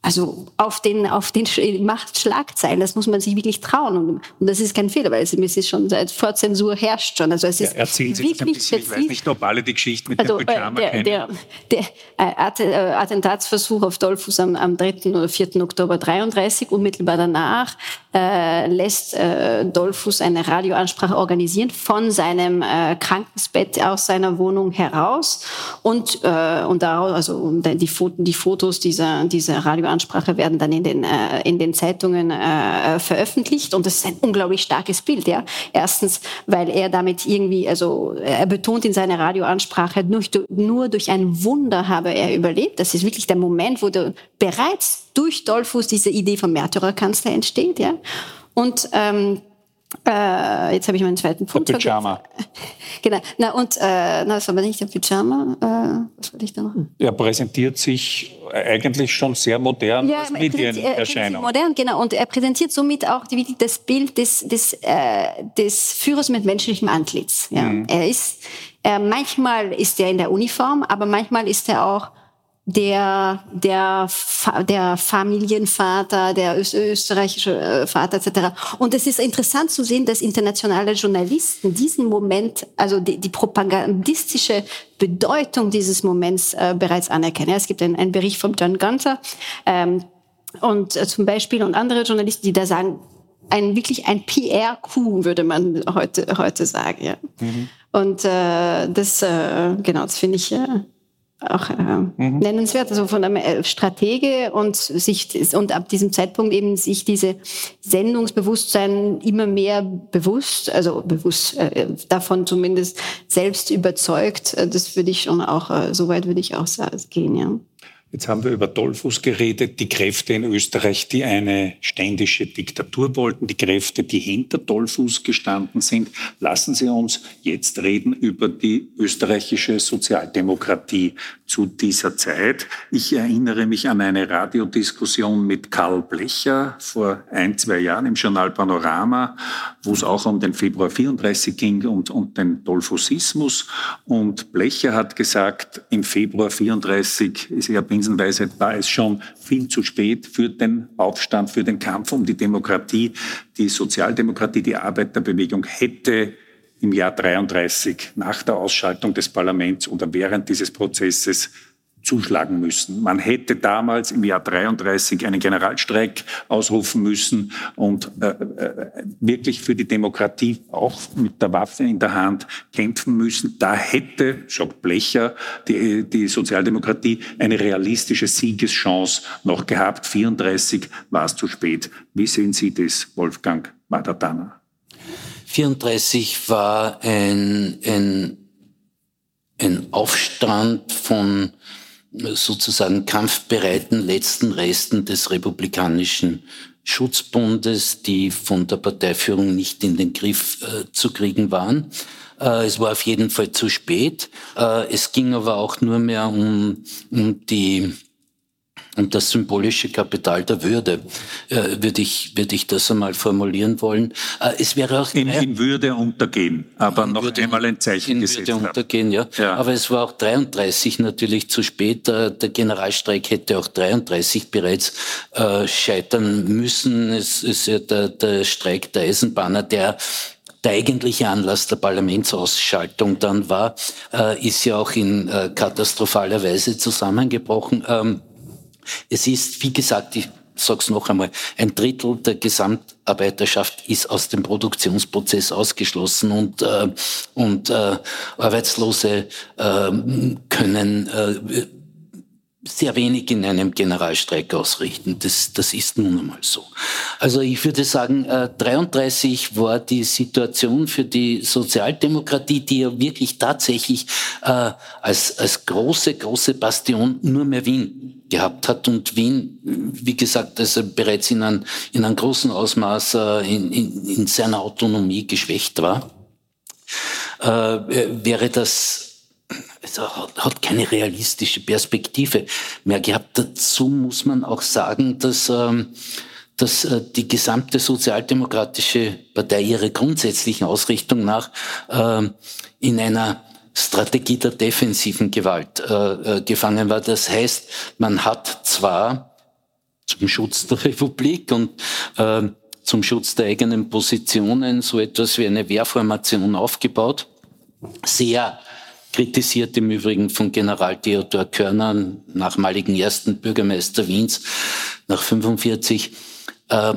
[0.05, 1.47] also auf den, auf den
[1.85, 3.97] macht Schlagzeilen, das muss man sich wirklich trauen.
[3.97, 7.31] Und, und das ist kein Fehler, weil es, es ist schon seit Vorzensur herrscht schon.
[7.31, 9.75] Also es ist ja, erzählen Sie wirklich ein bisschen, ich weiß nicht, ob alle die
[9.75, 11.05] Geschichte mit also, dem Pyjama der, kennen.
[11.05, 11.29] Der,
[11.71, 11.87] der,
[12.19, 15.11] der äh, äh, Attentatsversuch auf Dollfuß am, am 3.
[15.11, 15.63] oder 4.
[15.63, 17.77] Oktober 33, unmittelbar danach,
[18.13, 25.45] äh, lässt äh, Dollfuß eine Radioansprache organisieren von seinem äh, Krankensbett aus seiner Wohnung heraus
[25.83, 27.89] und, äh, und daraus, also die,
[28.19, 32.99] die Fotos dieser, dieser Radioansprache Ansprache werden dann in den, äh, in den Zeitungen äh,
[32.99, 35.29] veröffentlicht und das ist ein unglaublich starkes Bild.
[35.29, 35.45] Ja?
[35.73, 41.45] Erstens, weil er damit irgendwie, also er betont in seiner Radioansprache, nur, nur durch ein
[41.45, 42.81] Wunder habe er überlebt.
[42.81, 47.79] Das ist wirklich der Moment, wo der, bereits durch Dollfuß diese Idee vom Märtyrerkanzler entsteht.
[47.79, 47.95] Ja?
[48.55, 49.43] Und ähm,
[50.07, 51.69] äh, jetzt habe ich meinen zweiten Punkt.
[51.69, 52.23] Der Pyjama.
[53.01, 53.21] Genau.
[53.37, 55.57] Na und äh, na, das war nicht der Pyjama.
[55.61, 56.75] Äh, was wollte ich da noch?
[56.99, 61.43] Er präsentiert sich eigentlich schon sehr modern ja, als Medienerscheinung.
[61.43, 62.01] Modern, genau.
[62.01, 66.89] Und er präsentiert somit auch die, das Bild des, des, äh, des Führers mit menschlichem
[66.89, 67.49] Antlitz.
[67.51, 67.63] Ja.
[67.63, 67.87] Mhm.
[67.89, 68.45] Er ist,
[68.85, 72.11] äh, manchmal ist er in der Uniform, aber manchmal ist er auch
[72.65, 74.09] der, der,
[74.69, 78.55] der Familienvater, der österreichische äh, Vater etc.
[78.79, 84.63] Und es ist interessant zu sehen, dass internationale Journalisten diesen Moment, also die, die propagandistische
[84.99, 87.55] Bedeutung dieses Moments äh, bereits anerkennen.
[87.57, 89.21] Es gibt einen, einen Bericht von John Gunther
[89.67, 90.05] ähm,
[90.61, 93.01] und äh, zum Beispiel und andere Journalisten, die da sagen,
[93.51, 97.05] ein wirklich ein PR-Coup, würde man heute, heute sagen.
[97.05, 97.17] Ja.
[97.41, 97.69] Mhm.
[97.91, 100.85] Und äh, das, äh, genau, das finde ich äh,
[101.51, 102.39] auch äh, mhm.
[102.39, 107.37] nennenswert, also von einem äh, Stratege und sich und ab diesem Zeitpunkt eben sich diese
[107.81, 114.55] Sendungsbewusstsein immer mehr bewusst, also bewusst äh, davon zumindest selbst überzeugt.
[114.55, 117.59] Äh, das würde ich schon auch, äh, so weit würde ich auch sagen, gehen, ja.
[118.13, 123.47] Jetzt haben wir über Dollfuß geredet, die Kräfte in Österreich, die eine ständische Diktatur wollten,
[123.47, 126.11] die Kräfte, die hinter Dollfuß gestanden sind.
[126.39, 131.15] Lassen Sie uns jetzt reden über die österreichische Sozialdemokratie
[131.53, 132.67] zu dieser Zeit.
[132.91, 138.51] Ich erinnere mich an eine Radiodiskussion mit Karl Blecher vor ein, zwei Jahren im Journal
[138.53, 139.37] Panorama,
[139.83, 143.69] wo es auch um den Februar 34 ging und, und den Dollfußismus.
[144.07, 149.83] Und Blecher hat gesagt, im Februar 34 ist er Binsenweisheit war es schon viel zu
[149.83, 153.13] spät für den Aufstand, für den Kampf um die Demokratie.
[153.59, 156.33] Die Sozialdemokratie, die Arbeiterbewegung hätte
[156.83, 161.51] im Jahr 33 nach der Ausschaltung des Parlaments oder während dieses Prozesses
[162.03, 163.01] zuschlagen müssen.
[163.01, 168.91] Man hätte damals im Jahr 33 einen Generalstreik ausrufen müssen und äh, äh,
[169.21, 173.57] wirklich für die Demokratie auch mit der Waffe in der Hand kämpfen müssen.
[173.59, 175.37] Da hätte, sagt Blecher,
[175.69, 180.07] die, die Sozialdemokratie eine realistische Siegeschance noch gehabt.
[180.07, 181.91] 34 war es zu spät.
[182.15, 184.61] Wie sehen Sie das, Wolfgang Madatana?
[185.53, 188.39] 34 war ein, ein,
[189.61, 191.53] ein Aufstand von
[192.11, 196.45] sozusagen kampfbereiten letzten Resten des republikanischen
[196.85, 201.91] Schutzbundes, die von der Parteiführung nicht in den Griff äh, zu kriegen waren.
[202.41, 204.31] Äh, es war auf jeden Fall zu spät.
[204.57, 207.93] Äh, es ging aber auch nur mehr um, um die
[208.97, 211.01] und das symbolische Kapital der Würde,
[211.49, 214.13] äh, würde ich, würde ich das einmal formulieren wollen.
[214.41, 218.21] Äh, es wäre auch in, in Würde untergehen, aber noch würde, einmal ein Zeichen in
[218.21, 219.27] gesetzt Würde untergehen, ja.
[219.37, 219.55] ja.
[219.55, 222.07] Aber es war auch 33 natürlich zu spät.
[222.07, 224.93] Der, der Generalstreik hätte auch 33 bereits
[225.33, 227.11] äh, scheitern müssen.
[227.11, 229.97] Es ist ja der, der Streik der Eisenbahner, der
[230.65, 233.75] der eigentliche Anlass der Parlamentsausschaltung dann war,
[234.13, 237.85] äh, ist ja auch in äh, katastrophaler Weise zusammengebrochen.
[237.89, 238.21] Ähm,
[239.09, 244.29] es ist, wie gesagt, ich sage es noch einmal, ein Drittel der Gesamtarbeiterschaft ist aus
[244.29, 246.89] dem Produktionsprozess ausgeschlossen und, äh,
[247.35, 247.97] und äh,
[248.39, 249.91] Arbeitslose äh,
[250.49, 251.67] können äh,
[252.65, 255.19] sehr wenig in einem Generalstreik ausrichten.
[255.19, 256.65] Das, das ist nun einmal so.
[257.19, 263.39] Also ich würde sagen, äh, 33 war die Situation für die Sozialdemokratie, die ja wirklich
[263.39, 264.07] tatsächlich
[264.43, 264.71] äh,
[265.01, 270.85] als, als große, große Bastion nur mehr Wien gehabt hat und Wien, wie gesagt, also
[270.85, 276.11] bereits in, einem in einem großen Ausmaß äh, in, in, in seiner Autonomie geschwächt war,
[277.41, 279.12] äh, wäre das
[279.83, 282.47] also hat keine realistische Perspektive
[282.85, 283.39] mehr gehabt.
[283.39, 285.89] Dazu muss man auch sagen, dass, ähm,
[286.57, 291.51] dass äh, die gesamte sozialdemokratische Partei ihre grundsätzlichen Ausrichtung nach
[291.91, 292.35] ähm,
[292.81, 293.43] in einer
[293.75, 297.01] Strategie der defensiven Gewalt äh, äh, gefangen war.
[297.01, 299.37] Das heißt, man hat zwar
[300.07, 301.71] zum Schutz der Republik und
[302.83, 307.29] zum Schutz der eigenen Positionen so etwas wie eine Wehrformation aufgebaut,
[308.05, 308.59] sehr
[309.13, 311.95] kritisiert im Übrigen von General Theodor Körner,
[312.33, 314.43] nachmaligen ersten Bürgermeister Wiens
[315.07, 316.13] nach 45.
[316.69, 316.95] Äh,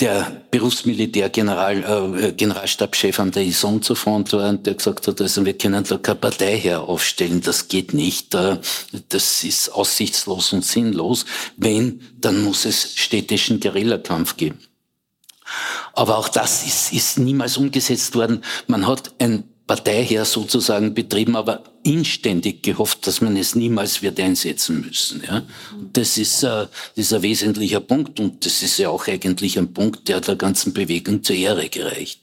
[0.00, 5.44] der Berufsmilitärgeneral, äh, Generalstabschef an der Ison zur Front war und der gesagt hat, also
[5.44, 8.58] wir können da keine Partei her aufstellen, das geht nicht, äh,
[9.10, 11.26] das ist aussichtslos und sinnlos.
[11.56, 14.58] Wenn, dann muss es städtischen Guerillakampf geben.
[15.92, 18.42] Aber auch das ist, ist niemals umgesetzt worden.
[18.66, 24.80] Man hat ein Parteiherr sozusagen betrieben, aber inständig gehofft, dass man es niemals wird einsetzen
[24.80, 25.22] müssen.
[25.24, 25.44] Ja?
[25.92, 30.20] Das ist, äh, das wesentlicher Punkt und das ist ja auch eigentlich ein Punkt, der
[30.22, 32.18] der ganzen Bewegung zur Ehre gereicht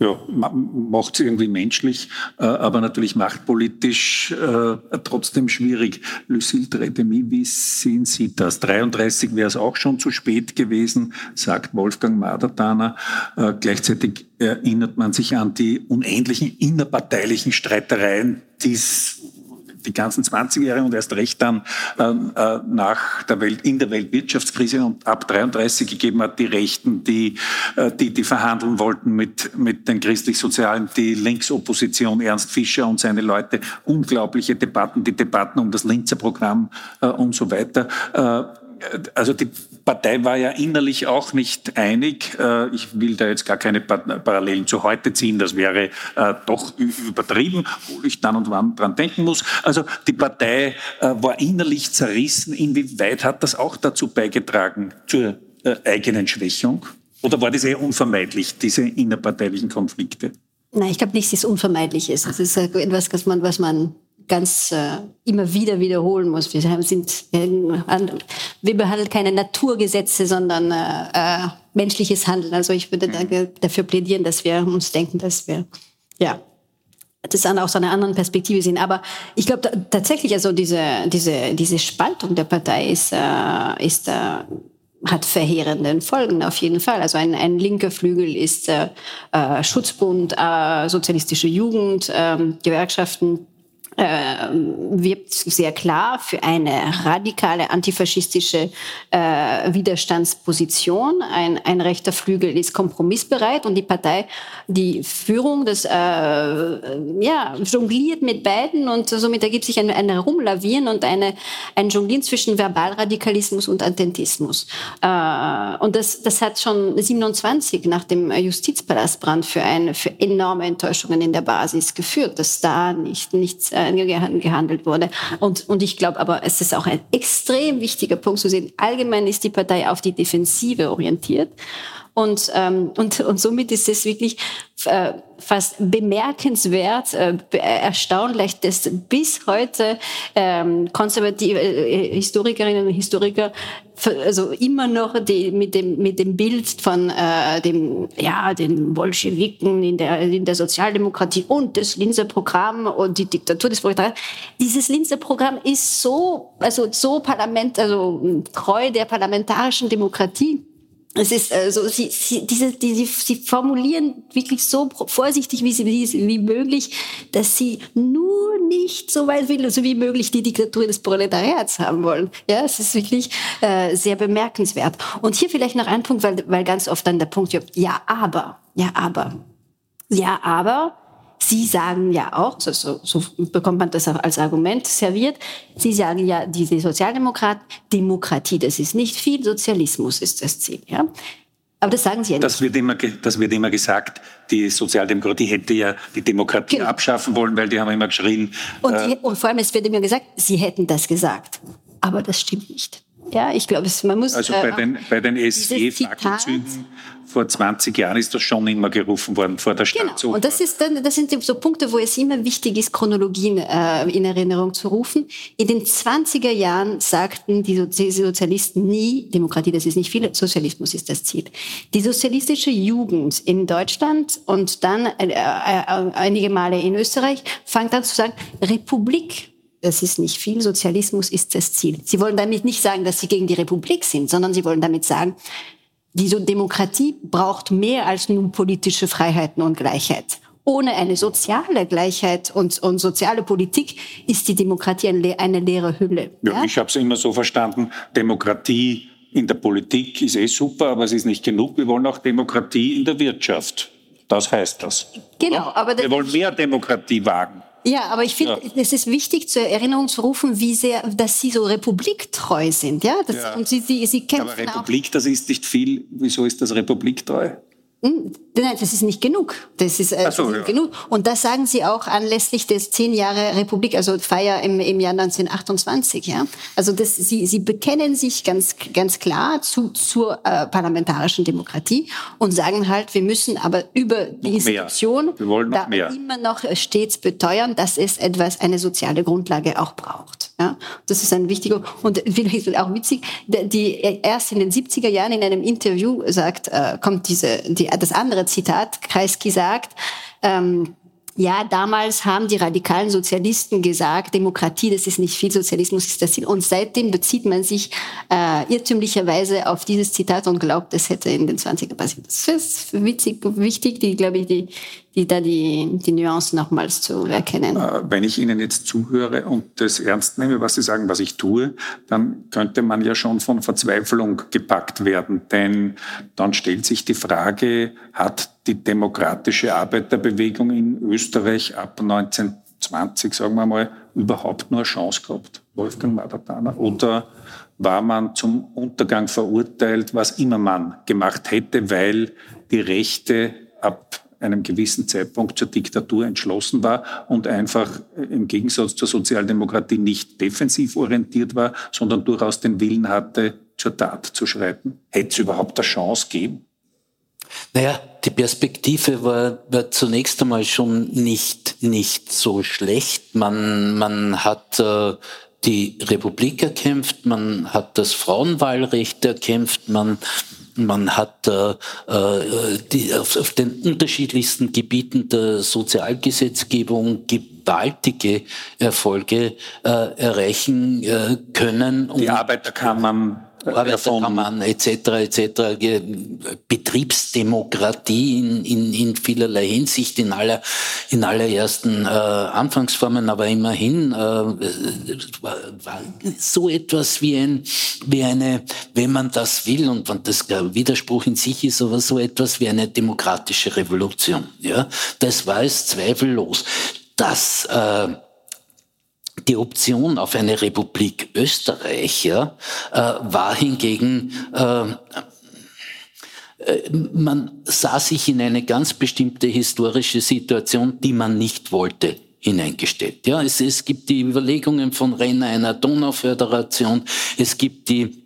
[0.00, 2.08] ja, macht es irgendwie menschlich,
[2.38, 6.00] äh, aber natürlich machtpolitisch äh, trotzdem schwierig.
[6.26, 8.60] Lucille Tredemi, wie sehen Sie das?
[8.60, 12.96] 33 wäre es auch schon zu spät gewesen, sagt Wolfgang Madertaner.
[13.36, 19.20] Äh, gleichzeitig erinnert man sich an die unendlichen innerparteilichen Streitereien, die es
[19.86, 21.62] die ganzen 20 Jahre und erst recht dann
[21.98, 27.04] ähm, äh, nach der Welt, in der Weltwirtschaftskrise und ab 33 gegeben hat, die Rechten,
[27.04, 27.36] die,
[27.76, 33.20] äh, die, die verhandeln wollten mit, mit den christlich-sozialen, die Linksopposition, Ernst Fischer und seine
[33.20, 36.70] Leute, unglaubliche Debatten, die Debatten um das Linzer Programm
[37.00, 37.88] äh, und so weiter.
[38.12, 38.59] Äh,
[39.14, 39.48] also die
[39.84, 42.36] Partei war ja innerlich auch nicht einig.
[42.38, 46.78] Äh, ich will da jetzt gar keine Parallelen zu heute ziehen, das wäre äh, doch
[46.78, 49.44] übertrieben, wo ich dann und wann dran denken muss.
[49.62, 52.54] Also die Partei äh, war innerlich zerrissen.
[52.54, 55.36] Inwieweit hat das auch dazu beigetragen zur
[55.84, 56.86] eigenen Schwächung?
[57.20, 60.32] Oder war das eher unvermeidlich, diese innerparteilichen Konflikte?
[60.72, 62.26] Nein, ich glaube nicht, dass es unvermeidlich ist.
[62.26, 63.94] Es ist etwas, was man, was man
[64.30, 66.54] ganz äh, immer wieder wiederholen muss.
[66.54, 72.54] Wir sind wir behandeln keine Naturgesetze, sondern äh, äh, menschliches Handeln.
[72.54, 73.48] Also ich würde da, mhm.
[73.60, 75.66] dafür plädieren, dass wir uns denken, dass wir
[76.18, 76.40] ja
[77.22, 78.78] das dann aus einer anderen Perspektive sehen.
[78.78, 79.02] Aber
[79.34, 84.12] ich glaube tatsächlich, also diese diese diese Spaltung der Partei ist äh, ist äh,
[85.06, 87.00] hat verheerende Folgen auf jeden Fall.
[87.00, 88.88] Also ein, ein linker Flügel ist äh,
[89.32, 93.46] äh, Schutzbund, äh, sozialistische Jugend, äh, Gewerkschaften,
[94.00, 94.48] äh,
[94.92, 96.70] wirbt sehr klar für eine
[97.04, 98.70] radikale antifaschistische
[99.10, 99.18] äh,
[99.74, 101.22] Widerstandsposition.
[101.22, 104.26] Ein, ein rechter Flügel ist kompromissbereit und die Partei,
[104.68, 110.88] die Führung, das äh, ja, jongliert mit beiden und somit ergibt sich ein, ein Herumlavieren
[110.88, 111.34] und eine,
[111.74, 114.66] ein Jonglieren zwischen Verbalradikalismus und Attentismus.
[115.02, 121.20] Äh, und das, das hat schon 27 nach dem Justizpalastbrand für, ein, für enorme Enttäuschungen
[121.20, 125.10] in der Basis geführt, dass da nicht, nichts äh, gehandelt wurde.
[125.38, 128.72] Und, und ich glaube aber, es ist auch ein extrem wichtiger Punkt zu sehen.
[128.76, 131.52] Allgemein ist die Partei auf die Defensive orientiert.
[132.14, 134.36] Und, ähm, und, und somit ist es wirklich
[134.86, 139.98] äh, fast bemerkenswert, äh, erstaunlich, dass bis heute
[140.34, 143.52] ähm, konservative äh, Historikerinnen und Historiker
[144.06, 149.82] also immer noch die, mit dem mit dem Bild von äh, dem ja den Bolschewiken
[149.82, 154.18] in der in der Sozialdemokratie und das Linzer Programm und die Diktatur des Proletariats
[154.58, 160.64] dieses Linzer Programm ist so also so Parlament also treu der parlamentarischen Demokratie
[161.14, 166.38] es ist also sie, sie, diese, die, sie, formulieren wirklich so vorsichtig wie, sie, wie,
[166.38, 166.94] möglich,
[167.32, 172.04] dass sie nur nicht so weit will, so wie möglich die Diktatur des Proletariats haben
[172.04, 172.30] wollen.
[172.48, 173.30] Ja, es ist wirklich
[173.60, 174.98] äh, sehr bemerkenswert.
[175.20, 178.60] Und hier vielleicht noch ein Punkt, weil, weil ganz oft dann der Punkt, ja, aber,
[178.76, 179.34] ja, aber,
[180.08, 180.96] ja, aber,
[181.42, 185.36] Sie sagen ja auch, so, so, so bekommt man das auch als Argument serviert,
[185.76, 187.62] Sie sagen ja, diese Sozialdemokraten,
[187.92, 190.80] Demokratie, das ist nicht viel, Sozialismus ist das Ziel.
[190.86, 191.06] Ja?
[191.80, 192.44] Aber das sagen Sie ja nicht.
[192.44, 194.20] Das wird immer, das wird immer gesagt,
[194.50, 196.90] die Sozialdemokratie hätte ja die Demokratie genau.
[196.90, 198.52] abschaffen wollen, weil die haben immer geschrien.
[198.82, 201.60] Und, äh, und vor allem, es wird immer gesagt, Sie hätten das gesagt.
[202.02, 203.02] Aber das stimmt nicht.
[203.32, 204.34] Ja, ich glaube, man muss.
[204.34, 206.84] Also bei äh, den, bei den SJ-Fackelzügen
[207.30, 210.20] vor 20 Jahren ist das schon immer gerufen worden vor der Stadt.
[210.20, 210.34] Genau.
[210.34, 214.08] Und das, ist dann, das sind so Punkte, wo es immer wichtig ist, Chronologien äh,
[214.10, 215.26] in Erinnerung zu rufen.
[215.56, 221.08] In den 20er Jahren sagten die Sozialisten nie, Demokratie, das ist nicht viel, Sozialismus ist
[221.08, 221.44] das Ziel.
[221.94, 228.02] Die sozialistische Jugend in Deutschland und dann äh, äh, einige Male in Österreich fängt an
[228.02, 229.49] zu sagen, Republik
[229.80, 231.98] das ist nicht viel, Sozialismus ist das Ziel.
[232.04, 235.04] Sie wollen damit nicht sagen, dass sie gegen die Republik sind, sondern sie wollen damit
[235.04, 235.36] sagen,
[236.12, 240.40] diese Demokratie braucht mehr als nur politische Freiheiten und Gleichheit.
[240.64, 246.30] Ohne eine soziale Gleichheit und, und soziale Politik ist die Demokratie eine, eine leere Hülle.
[246.42, 246.64] Ja, ja?
[246.64, 251.12] Ich habe es immer so verstanden, Demokratie in der Politik ist eh super, aber es
[251.12, 251.78] ist nicht genug.
[251.78, 253.90] Wir wollen auch Demokratie in der Wirtschaft.
[254.28, 255.06] Das heißt das.
[255.38, 257.62] Genau, aber wir wollen mehr Demokratie wagen.
[257.84, 258.70] Ja, aber ich finde, ja.
[258.76, 263.16] es ist wichtig zur Erinnerung zu rufen, wie sehr, dass Sie so republiktreu sind, ja.
[263.26, 263.54] Das, ja.
[263.54, 265.10] Und Sie, Sie, Sie kämpfen aber Republik, auch.
[265.12, 266.04] das ist nicht viel.
[266.10, 267.52] Wieso ist das republiktreu?
[268.02, 269.54] Hm, nein, das ist nicht genug.
[269.76, 270.62] Das ist, äh, so, ja.
[270.62, 270.90] genug.
[271.10, 275.12] Und das sagen Sie auch anlässlich des zehn Jahre Republik, also Feier im, im Jahr
[275.12, 276.26] 1928.
[276.26, 276.46] Ja,
[276.76, 282.52] also das, Sie, Sie bekennen sich ganz ganz klar zu zur äh, parlamentarischen Demokratie und
[282.52, 286.08] sagen halt, wir müssen aber über die Institution wir wollen noch mehr.
[286.08, 290.49] immer noch stets beteuern, dass es etwas eine soziale Grundlage auch braucht.
[290.60, 292.22] Ja, das ist ein wichtiger und
[292.76, 293.22] auch witzig.
[293.46, 298.12] Die erst in den 70er Jahren in einem Interview sagt, äh, kommt diese die das
[298.12, 299.94] andere Zitat, Kreisky sagt,
[300.42, 300.94] ähm,
[301.36, 306.32] ja, damals haben die radikalen Sozialisten gesagt, Demokratie, das ist nicht viel, Sozialismus ist das
[306.32, 306.44] Ziel.
[306.44, 307.90] Und seitdem bezieht man sich
[308.28, 312.26] äh, irrtümlicherweise auf dieses Zitat und glaubt, es hätte in den 20er passiert.
[312.26, 314.68] Das ist witzig, wichtig, die, glaube ich, die,
[315.14, 317.76] die da die, die Nuancen nochmals zu erkennen.
[317.76, 321.36] Äh, wenn ich Ihnen jetzt zuhöre und das ernst nehme, was Sie sagen, was ich
[321.36, 321.74] tue,
[322.06, 325.42] dann könnte man ja schon von Verzweiflung gepackt werden.
[325.50, 325.96] Denn
[326.36, 333.66] dann stellt sich die Frage, hat die demokratische Arbeiterbewegung in Österreich ab 1920, sagen wir
[333.66, 336.74] mal, überhaupt nur eine Chance gehabt, Wolfgang Madatana?
[336.76, 337.26] Oder
[337.78, 342.32] war man zum Untergang verurteilt, was immer man gemacht hätte, weil
[342.70, 349.06] die Rechte ab einem gewissen Zeitpunkt zur Diktatur entschlossen war und einfach im Gegensatz zur
[349.06, 355.00] Sozialdemokratie nicht defensiv orientiert war, sondern durchaus den Willen hatte, zur Tat zu schreiten?
[355.10, 356.66] Hätte es überhaupt eine Chance gegeben?
[357.72, 363.34] Naja, die Perspektive war, war zunächst einmal schon nicht, nicht so schlecht.
[363.34, 365.14] Man, man hat äh,
[365.64, 370.18] die Republik erkämpft, man hat das Frauenwahlrecht erkämpft, man
[370.76, 378.42] man hat äh, äh, die, auf, auf, den unterschiedlichsten Gebieten der Sozialgesetzgebung gewaltige
[378.78, 382.10] Erfolge äh, erreichen äh, können.
[382.16, 384.86] Die Arbeiterkammern Arbeiterkammern etc.
[385.08, 385.78] etc.
[386.68, 390.62] Betriebsdemokratie in, in, in vielerlei Hinsicht, in aller
[391.10, 396.00] in allerersten äh, Anfangsformen, aber immerhin äh, war, war
[396.38, 397.64] so etwas wie ein
[398.06, 398.62] wie eine,
[398.94, 402.60] wenn man das will und wenn das kein Widerspruch in sich ist, aber so etwas
[402.60, 404.48] wie eine demokratische Revolution.
[404.60, 404.88] Ja,
[405.18, 406.64] das war es zweifellos.
[407.16, 408.08] Das äh,
[409.48, 412.56] die Option auf eine Republik Österreich ja,
[412.92, 414.90] äh, war hingegen, äh,
[416.58, 423.26] äh, man sah sich in eine ganz bestimmte historische Situation, die man nicht wollte hineingestellt.
[423.26, 427.02] Ja, es, es gibt die Überlegungen von Renner einer Donauföderation,
[427.36, 428.24] es gibt die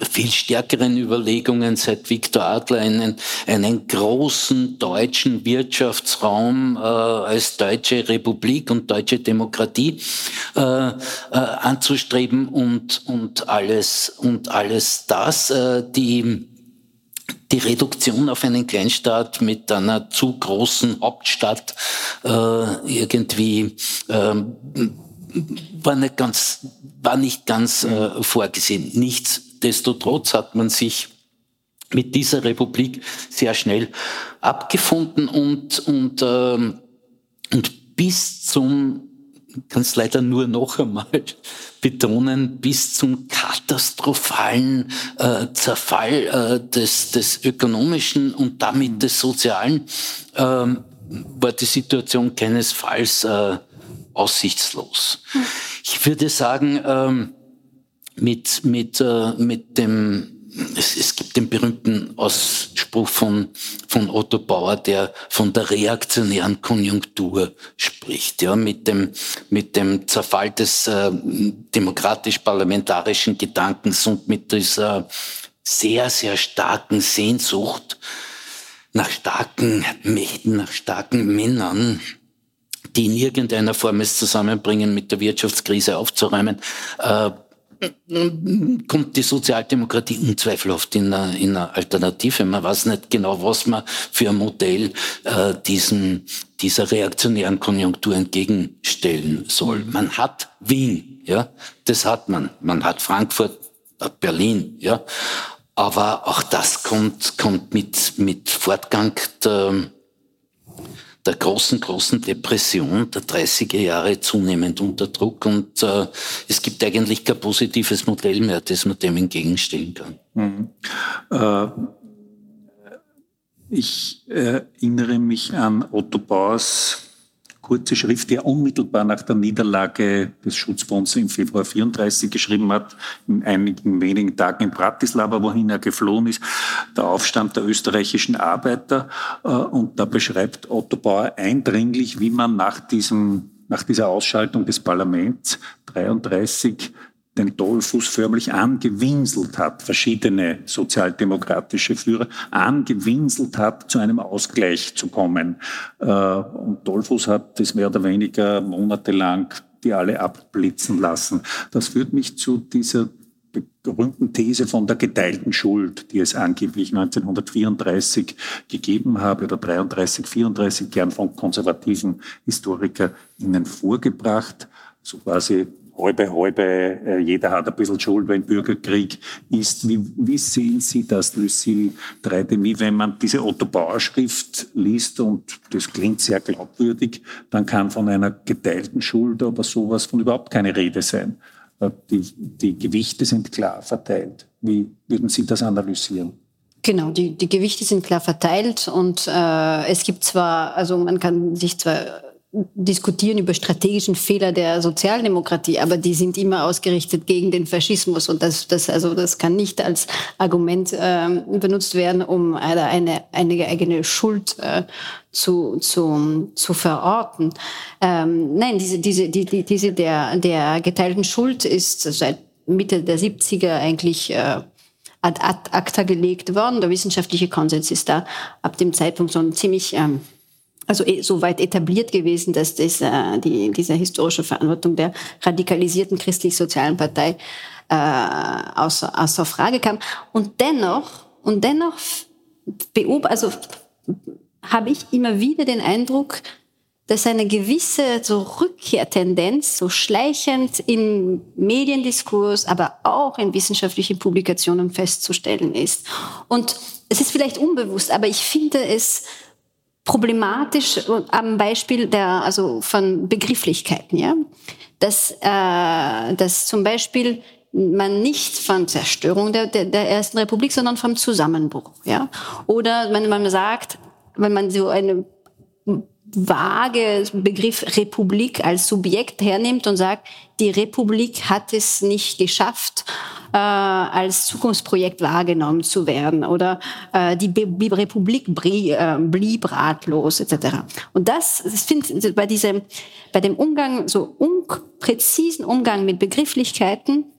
[0.00, 3.16] viel stärkeren Überlegungen seit Viktor Adler einen,
[3.46, 10.00] einen großen deutschen Wirtschaftsraum äh, als deutsche Republik und deutsche Demokratie
[10.56, 10.92] äh, äh,
[11.30, 16.48] anzustreben und, und alles und alles das, äh, die
[17.50, 21.74] die Reduktion auf einen Kleinstaat mit einer zu großen Hauptstadt
[22.24, 23.76] äh, irgendwie
[24.08, 24.56] ähm,
[25.82, 26.66] war nicht ganz
[27.02, 28.90] war nicht ganz äh, vorgesehen.
[28.94, 31.08] Nichts Nichtsdestotrotz hat man sich
[31.94, 33.88] mit dieser Republik sehr schnell
[34.40, 36.80] abgefunden und, und, ähm,
[37.52, 39.08] und bis zum,
[39.68, 41.06] kann es leider nur noch einmal
[41.80, 49.86] betonen, bis zum katastrophalen äh, Zerfall äh, des, des ökonomischen und damit des sozialen
[50.34, 53.58] äh, war die Situation keinesfalls äh,
[54.14, 55.18] aussichtslos.
[55.84, 57.34] Ich würde sagen, ähm,
[58.16, 63.48] mit, mit, äh, mit dem, es, es gibt den berühmten Ausspruch von,
[63.88, 69.10] von Otto Bauer, der von der reaktionären Konjunktur spricht, ja, mit dem,
[69.50, 75.08] mit dem Zerfall des äh, demokratisch-parlamentarischen Gedankens und mit dieser
[75.64, 77.98] sehr, sehr starken Sehnsucht
[78.92, 82.00] nach starken Mächten, nach starken Männern,
[82.96, 86.60] die in irgendeiner Form es zusammenbringen, mit der Wirtschaftskrise aufzuräumen,
[86.98, 87.30] äh,
[88.86, 92.44] kommt die Sozialdemokratie unzweifelhaft in einer, in einer Alternative.
[92.44, 94.92] Man weiß nicht genau, was man für ein Modell
[95.24, 96.26] äh, diesen,
[96.60, 99.84] dieser reaktionären Konjunktur entgegenstellen soll.
[99.84, 101.48] Man hat Wien, ja,
[101.84, 102.50] das hat man.
[102.60, 103.58] Man hat Frankfurt,
[104.20, 105.02] Berlin, ja.
[105.74, 109.12] Aber auch das kommt, kommt mit, mit Fortgang
[109.44, 109.90] der,
[111.24, 116.06] der großen, großen Depression der 30er Jahre zunehmend unter Druck und äh,
[116.48, 120.18] es gibt eigentlich kein positives Modell mehr, das man dem entgegenstellen kann.
[120.34, 120.68] Mhm.
[121.30, 121.68] Äh,
[123.70, 127.11] ich erinnere mich an Otto Bauers
[127.62, 132.96] kurze Schrift, die er unmittelbar nach der Niederlage des Schutzbunds im Februar 34 geschrieben hat,
[133.28, 136.42] in einigen wenigen Tagen in Bratislava, wohin er geflohen ist,
[136.96, 139.08] der Aufstand der österreichischen Arbeiter.
[139.44, 144.80] Äh, und da beschreibt Otto Bauer eindringlich, wie man nach diesem nach dieser Ausschaltung des
[144.80, 146.92] Parlaments 33
[147.38, 155.56] den Dollfuß förmlich angewinselt hat, verschiedene sozialdemokratische Führer angewinselt hat, zu einem Ausgleich zu kommen.
[155.98, 159.48] Äh, und Dollfuß hat das mehr oder weniger monatelang
[159.84, 161.42] die alle abblitzen lassen.
[161.70, 163.08] Das führt mich zu dieser
[163.82, 168.36] berühmten These von der geteilten Schuld, die es angeblich 1934
[168.68, 174.68] gegeben habe oder 33, 34 gern von konservativen HistorikerInnen vorgebracht.
[175.02, 175.66] So quasi
[175.96, 179.18] halbe, halbe, äh, jeder hat ein bisschen Schuld, wenn Bürgerkrieg
[179.50, 179.88] ist.
[179.88, 186.20] Wie, wie sehen Sie das, Lucille Dreidemi, wenn man diese Otto-Bauer-Schrift liest und das klingt
[186.20, 191.38] sehr glaubwürdig, dann kann von einer geteilten Schuld aber sowas von überhaupt keine Rede sein.
[191.80, 194.46] Äh, die, die Gewichte sind klar verteilt.
[194.60, 196.32] Wie würden Sie das analysieren?
[196.84, 201.54] Genau, die, die Gewichte sind klar verteilt und äh, es gibt zwar, also man kann
[201.54, 207.66] sich zwar diskutieren über strategischen Fehler der Sozialdemokratie, aber die sind immer ausgerichtet gegen den
[207.66, 211.28] Faschismus und das, das also das kann nicht als Argument äh,
[211.58, 214.82] benutzt werden, um eine, eine, eigene Schuld äh,
[215.30, 217.54] zu, zu, zu verorten.
[218.02, 223.18] Ähm, nein, diese, diese, die, die, diese der, der geteilten Schuld ist seit Mitte der
[223.18, 224.60] 70er eigentlich äh,
[225.22, 225.40] ad
[225.70, 226.82] acta gelegt worden.
[226.82, 228.26] Der wissenschaftliche Konsens ist da
[228.60, 230.20] ab dem Zeitpunkt schon ziemlich ähm,
[230.92, 235.12] also eh, so weit etabliert gewesen, dass das, äh, die, diese historische Verantwortung der
[235.42, 237.36] radikalisierten christlich-sozialen Partei
[237.88, 237.94] äh,
[238.76, 239.98] außer, außer Frage kam.
[240.32, 241.08] Und dennoch,
[241.42, 241.94] und dennoch
[242.92, 243.50] beob also
[244.62, 246.42] habe ich immer wieder den Eindruck,
[247.06, 255.74] dass eine gewisse so Rückkehrtendenz so schleichend in Mediendiskurs, aber auch in wissenschaftlichen Publikationen festzustellen
[255.74, 256.06] ist.
[256.48, 256.76] Und
[257.08, 259.24] es ist vielleicht unbewusst, aber ich finde es
[260.04, 261.00] problematisch
[261.30, 264.34] am Beispiel der, also von Begrifflichkeiten, ja,
[264.98, 267.42] dass, äh, dass zum Beispiel
[267.72, 272.28] man nicht von Zerstörung der, der, der ersten Republik, sondern vom Zusammenbruch, ja,
[272.66, 273.98] oder wenn man sagt,
[274.36, 275.24] wenn man so eine
[276.34, 280.28] vage Begriff Republik als Subjekt hernimmt und sagt,
[280.60, 283.04] die Republik hat es nicht geschafft,
[283.52, 286.80] äh, als Zukunftsprojekt wahrgenommen zu werden oder
[287.12, 287.66] äh, die Be
[287.96, 290.78] Republik brie, äh, blieb ratlos etc.
[291.12, 292.82] Und das, das finde bei diesem,
[293.32, 297.31] bei dem Umgang, so unpräzisen Umgang mit Begrifflichkeiten,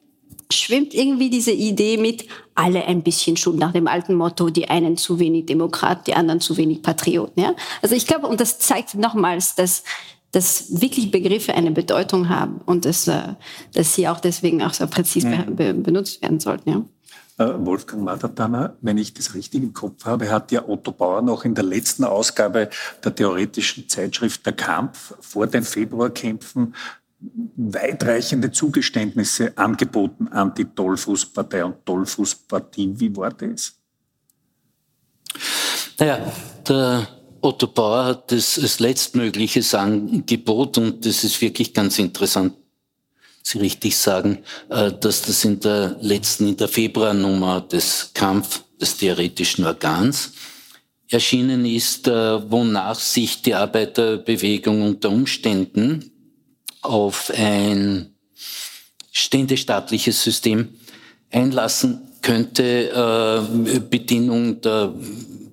[0.55, 2.25] schwimmt irgendwie diese Idee mit,
[2.55, 6.39] alle ein bisschen schuld nach dem alten Motto, die einen zu wenig Demokrat, die anderen
[6.39, 7.41] zu wenig Patrioten.
[7.41, 7.55] Ja?
[7.81, 9.83] Also ich glaube, und das zeigt nochmals, dass,
[10.31, 13.33] dass wirklich Begriffe eine Bedeutung haben und dass, äh,
[13.73, 15.55] dass sie auch deswegen auch so präzise mhm.
[15.55, 16.69] be benutzt werden sollten.
[16.69, 16.83] Ja?
[17.37, 21.45] Äh, Wolfgang Madatana, wenn ich das richtig im Kopf habe, hat ja Otto Bauer noch
[21.45, 22.69] in der letzten Ausgabe
[23.03, 26.75] der theoretischen Zeitschrift Der Kampf vor den Februarkämpfen
[27.55, 32.93] weitreichende Zugeständnisse angeboten an die Dollfußpartei und Dollfußpartie.
[32.95, 33.73] Wie war das?
[35.99, 36.31] Naja,
[36.67, 37.07] der
[37.41, 42.53] Otto Bauer hat das als letztmögliches Angebot und das ist wirklich ganz interessant.
[43.41, 48.95] Sie richtig sagen, äh, dass das in der letzten, in der Februarnummer des Kampf des
[48.97, 50.31] theoretischen Organs
[51.09, 56.12] erschienen ist, äh, wonach sich die Arbeiterbewegung unter Umständen
[56.83, 58.13] auf ein
[59.11, 60.69] ständestaatliches System
[61.31, 62.89] einlassen könnte.
[62.89, 64.93] Äh, Bedingung der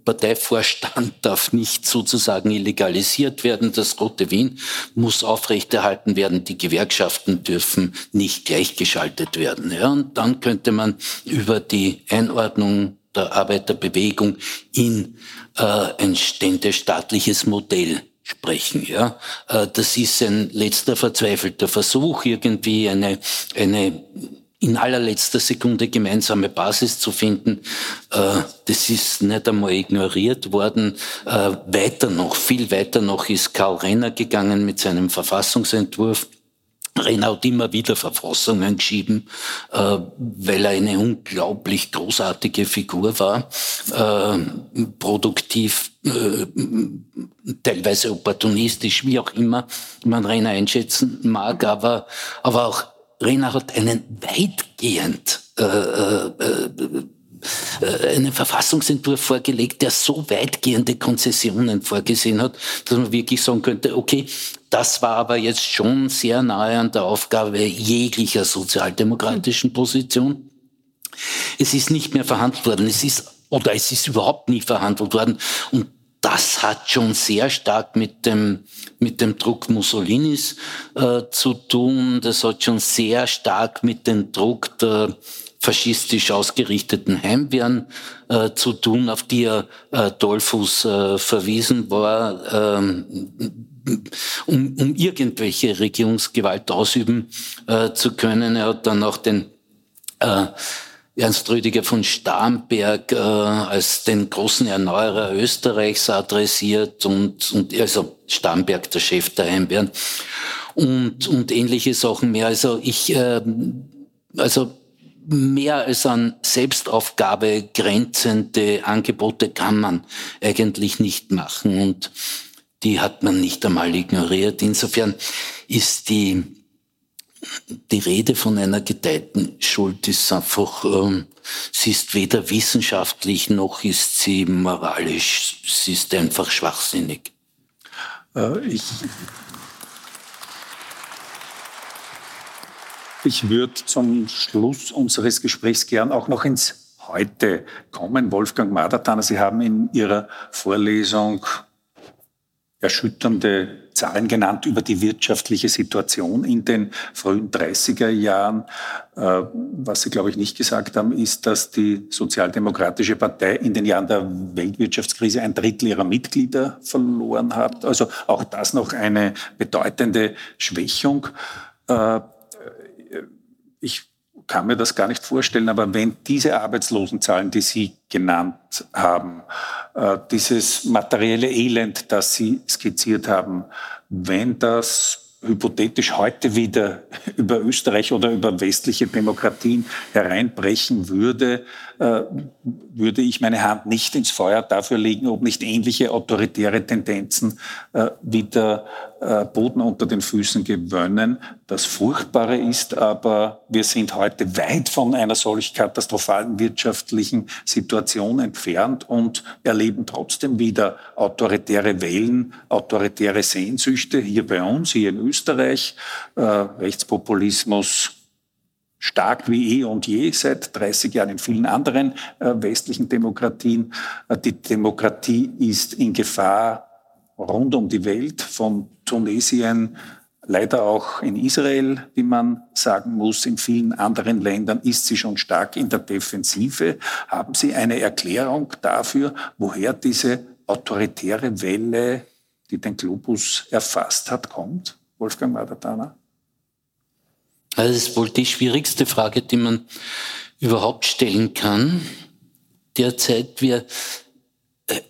[0.04, 3.72] Parteivorstand darf nicht sozusagen illegalisiert werden.
[3.72, 4.58] Das Rote Wien
[4.94, 6.44] muss aufrechterhalten werden.
[6.44, 9.72] Die Gewerkschaften dürfen nicht gleichgeschaltet werden.
[9.72, 14.36] Ja, und dann könnte man über die Einordnung der Arbeiterbewegung
[14.72, 15.16] in
[15.56, 18.84] äh, ein ständestaatliches Modell sprechen.
[18.86, 19.18] Ja,
[19.48, 23.18] äh, das ist ein letzter verzweifelter Versuch, irgendwie eine
[23.56, 24.02] eine
[24.62, 27.62] in allerletzter Sekunde gemeinsame Basis zu finden.
[28.10, 30.96] Äh, das ist nicht einmal ignoriert worden.
[31.24, 36.28] Äh, weiter noch, viel weiter noch ist Karl Renner gegangen mit seinem Verfassungsentwurf
[36.98, 39.28] Renaud immer wieder Verfassungen geschieben,
[39.72, 43.48] äh, weil er eine unglaublich großartige Figur war,
[43.92, 44.38] äh,
[44.98, 46.46] produktiv, äh,
[47.62, 49.66] teilweise opportunistisch, wie auch immer
[50.04, 52.06] man Renner einschätzen mag, aber,
[52.42, 52.84] aber auch
[53.22, 57.04] Renner hat einen weitgehend äh, äh, äh,
[58.06, 64.26] einen Verfassungsentwurf vorgelegt, der so weitgehende Konzessionen vorgesehen hat, dass man wirklich sagen könnte, okay,
[64.68, 70.50] das war aber jetzt schon sehr nahe an der Aufgabe jeglicher sozialdemokratischen Position.
[71.58, 72.86] Es ist nicht mehr verhandelt worden.
[72.86, 75.38] Es ist, oder es ist überhaupt nie verhandelt worden.
[75.72, 75.88] Und
[76.20, 78.64] das hat schon sehr stark mit dem,
[78.98, 80.56] mit dem Druck Mussolinis
[80.94, 82.20] äh, zu tun.
[82.22, 85.16] Das hat schon sehr stark mit dem Druck der
[85.60, 87.86] faschistisch ausgerichteten Heimwehren
[88.28, 92.86] äh, zu tun, auf die er äh, Dollfuß äh, verwiesen war.
[92.86, 93.66] Ähm,
[94.46, 97.28] um, um irgendwelche Regierungsgewalt ausüben
[97.66, 98.56] äh, zu können.
[98.56, 99.46] Er hat dann auch den
[100.18, 100.46] äh,
[101.16, 108.90] Ernst Rüdiger von Starnberg äh, als den großen Erneuerer Österreichs adressiert und, und also Starnberg,
[108.90, 109.90] der Chef der Heimwehren
[110.74, 112.46] und, und ähnliche Sachen mehr.
[112.46, 113.40] Also ich, äh,
[114.36, 114.72] also
[115.26, 120.04] mehr als an Selbstaufgabe grenzende Angebote kann man
[120.40, 122.10] eigentlich nicht machen und
[122.82, 124.62] die hat man nicht einmal ignoriert.
[124.62, 125.14] Insofern
[125.68, 126.44] ist die,
[127.90, 131.26] die Rede von einer geteilten Schuld ist einfach, ähm,
[131.72, 135.62] sie ist weder wissenschaftlich noch ist sie moralisch.
[135.66, 137.32] Sie ist einfach schwachsinnig.
[138.34, 138.82] Äh, ich
[143.22, 148.32] Ich würde zum Schluss unseres Gesprächs gern auch noch ins Heute kommen.
[148.32, 151.44] Wolfgang Madertaner, Sie haben in Ihrer Vorlesung
[152.80, 158.64] erschütternde Zahlen genannt über die wirtschaftliche Situation in den frühen 30er Jahren.
[159.16, 163.84] Äh, was Sie, glaube ich, nicht gesagt haben, ist, dass die Sozialdemokratische Partei in den
[163.84, 167.84] Jahren der Weltwirtschaftskrise ein Drittel ihrer Mitglieder verloren hat.
[167.84, 171.28] Also auch das noch eine bedeutende Schwächung.
[173.80, 174.10] Ich
[174.46, 179.42] kann mir das gar nicht vorstellen, aber wenn diese Arbeitslosenzahlen, die Sie genannt haben,
[179.94, 183.64] äh, dieses materielle Elend, das Sie skizziert haben,
[184.08, 187.02] wenn das hypothetisch heute wieder
[187.36, 191.64] über Österreich oder über westliche Demokratien hereinbrechen würde,
[191.98, 192.22] äh,
[192.62, 197.58] würde ich meine Hand nicht ins Feuer dafür legen, ob nicht ähnliche autoritäre Tendenzen
[197.92, 198.86] äh, wieder
[199.20, 201.38] Boden unter den Füßen gewöhnen.
[201.66, 209.08] Das Furchtbare ist aber, wir sind heute weit von einer solch katastrophalen wirtschaftlichen Situation entfernt
[209.08, 215.96] und erleben trotzdem wieder autoritäre Wellen, autoritäre Sehnsüchte hier bei uns, hier in Österreich,
[216.36, 218.12] äh, Rechtspopulismus,
[218.98, 223.92] stark wie eh und je seit 30 Jahren in vielen anderen äh, westlichen Demokratien.
[224.28, 226.86] Äh, die Demokratie ist in Gefahr
[227.38, 229.96] rund um die Welt, von Tunesien,
[230.46, 235.36] leider auch in Israel, wie man sagen muss, in vielen anderen Ländern ist sie schon
[235.36, 236.98] stark in der Defensive.
[237.26, 242.24] Haben Sie eine Erklärung dafür, woher diese autoritäre Welle,
[242.70, 244.96] die den Globus erfasst hat, kommt?
[245.18, 246.16] Wolfgang Madatana?
[247.74, 249.86] Also das ist wohl die schwierigste Frage, die man
[250.60, 252.00] überhaupt stellen kann.
[252.96, 253.86] Derzeit wir
[254.86, 255.00] äh,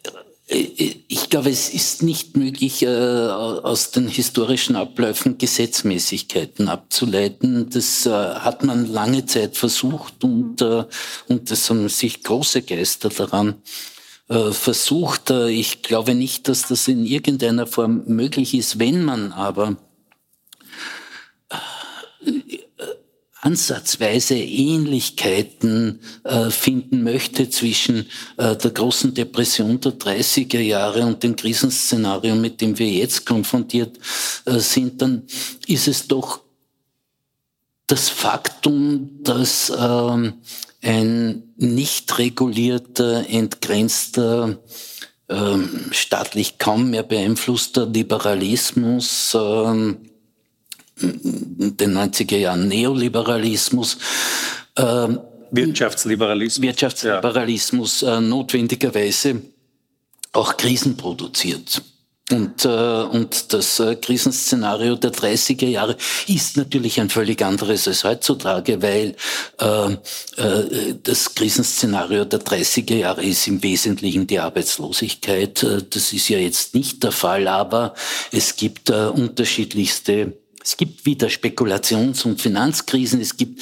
[0.53, 7.71] ich glaube, es ist nicht möglich, äh, aus den historischen Abläufen Gesetzmäßigkeiten abzuleiten.
[7.71, 13.63] Das hat man lange Zeit versucht und, und es haben sich große Geister daran
[14.27, 15.31] versucht.
[15.31, 18.79] Ich glaube nicht, dass das in irgendeiner Form möglich ist.
[18.79, 19.77] Wenn man aber
[23.41, 31.37] ansatzweise Ähnlichkeiten äh, finden möchte zwischen äh, der großen Depression der 30er Jahre und dem
[31.37, 33.99] Krisenszenario, mit dem wir jetzt konfrontiert
[34.45, 35.23] äh, sind, dann
[35.67, 36.41] ist es doch
[37.87, 40.35] das Faktum, dass ähm,
[40.83, 44.59] ein nicht regulierter, entgrenzter,
[45.29, 50.10] ähm, staatlich kaum mehr beeinflusster Liberalismus ähm,
[51.01, 53.99] den 90er Jahren Neoliberalismus.
[54.77, 55.09] Äh,
[55.51, 56.63] Wirtschaftsliberalismus.
[56.63, 58.19] Wirtschaftsliberalismus ja.
[58.19, 59.43] äh, notwendigerweise
[60.33, 61.83] auch Krisen produziert.
[62.31, 65.97] Und, äh, und das äh, Krisenszenario der 30er Jahre
[66.29, 69.17] ist natürlich ein völlig anderes als heutzutage, weil
[69.61, 69.93] äh,
[70.41, 75.63] äh, das Krisenszenario der 30er Jahre ist im Wesentlichen die Arbeitslosigkeit.
[75.65, 77.95] Äh, das ist ja jetzt nicht der Fall, aber
[78.31, 83.61] es gibt äh, unterschiedlichste es gibt wieder Spekulations- und Finanzkrisen, es gibt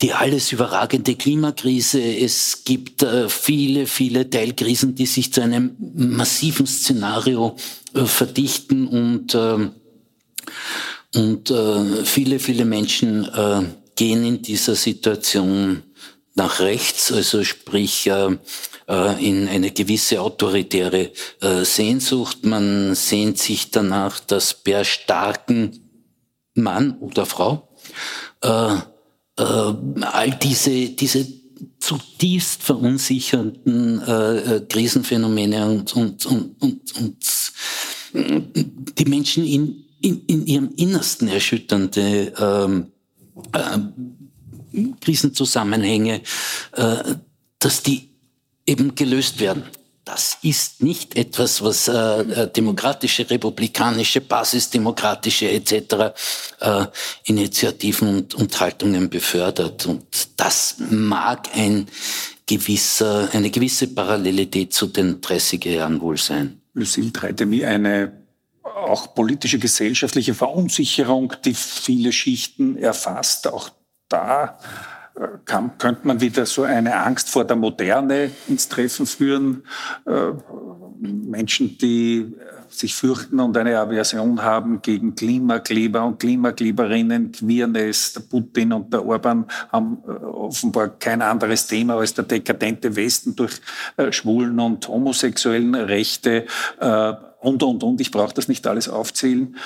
[0.00, 6.66] die alles überragende Klimakrise, es gibt äh, viele, viele Teilkrisen, die sich zu einem massiven
[6.66, 7.56] Szenario
[7.94, 9.70] äh, verdichten und, äh,
[11.16, 13.28] und äh, viele, viele Menschen
[13.96, 15.82] gehen in dieser Situation
[16.36, 21.10] nach rechts, also sprich in eine gewisse autoritäre
[21.62, 22.44] Sehnsucht.
[22.44, 25.87] Man sehnt sich danach, dass per starken
[26.62, 27.68] Mann oder Frau,
[28.42, 31.26] äh, äh, all diese, diese
[31.80, 37.52] zutiefst verunsichernden äh, äh Krisenphänomene und, und, und, und, und
[38.98, 42.92] die Menschen in, in, in ihrem Innersten erschütternde ähm,
[43.52, 43.78] äh,
[45.00, 46.22] Krisenzusammenhänge,
[46.72, 47.14] äh,
[47.58, 48.10] dass die
[48.66, 49.64] eben gelöst werden
[50.08, 56.16] das ist nicht etwas, was äh, äh, demokratische, republikanische, basisdemokratische etc.
[56.60, 56.86] Äh,
[57.24, 59.84] Initiativen und, und Haltungen befördert.
[59.84, 60.06] Und
[60.38, 61.88] das mag ein
[62.46, 66.62] gewisser, eine gewisse Parallelität zu den 30er Jahren wohl sein.
[66.72, 68.12] Lucille Treitemi, eine
[68.62, 73.68] auch politische, gesellschaftliche Verunsicherung, die viele Schichten erfasst, auch
[74.08, 74.58] da
[75.44, 79.62] kann, könnte man wieder so eine Angst vor der Moderne ins Treffen führen.
[80.06, 80.32] Äh,
[81.00, 82.34] Menschen, die
[82.68, 89.06] sich fürchten und eine Aversion haben gegen Klimakleber und Klimakleberinnen, Queerness, der Putin und der
[89.06, 93.60] Orban haben äh, offenbar kein anderes Thema als der dekadente Westen durch
[93.96, 96.46] äh, Schwulen und homosexuellen Rechte
[97.40, 98.00] und, und, und.
[98.00, 99.56] Ich brauche das nicht alles aufzählen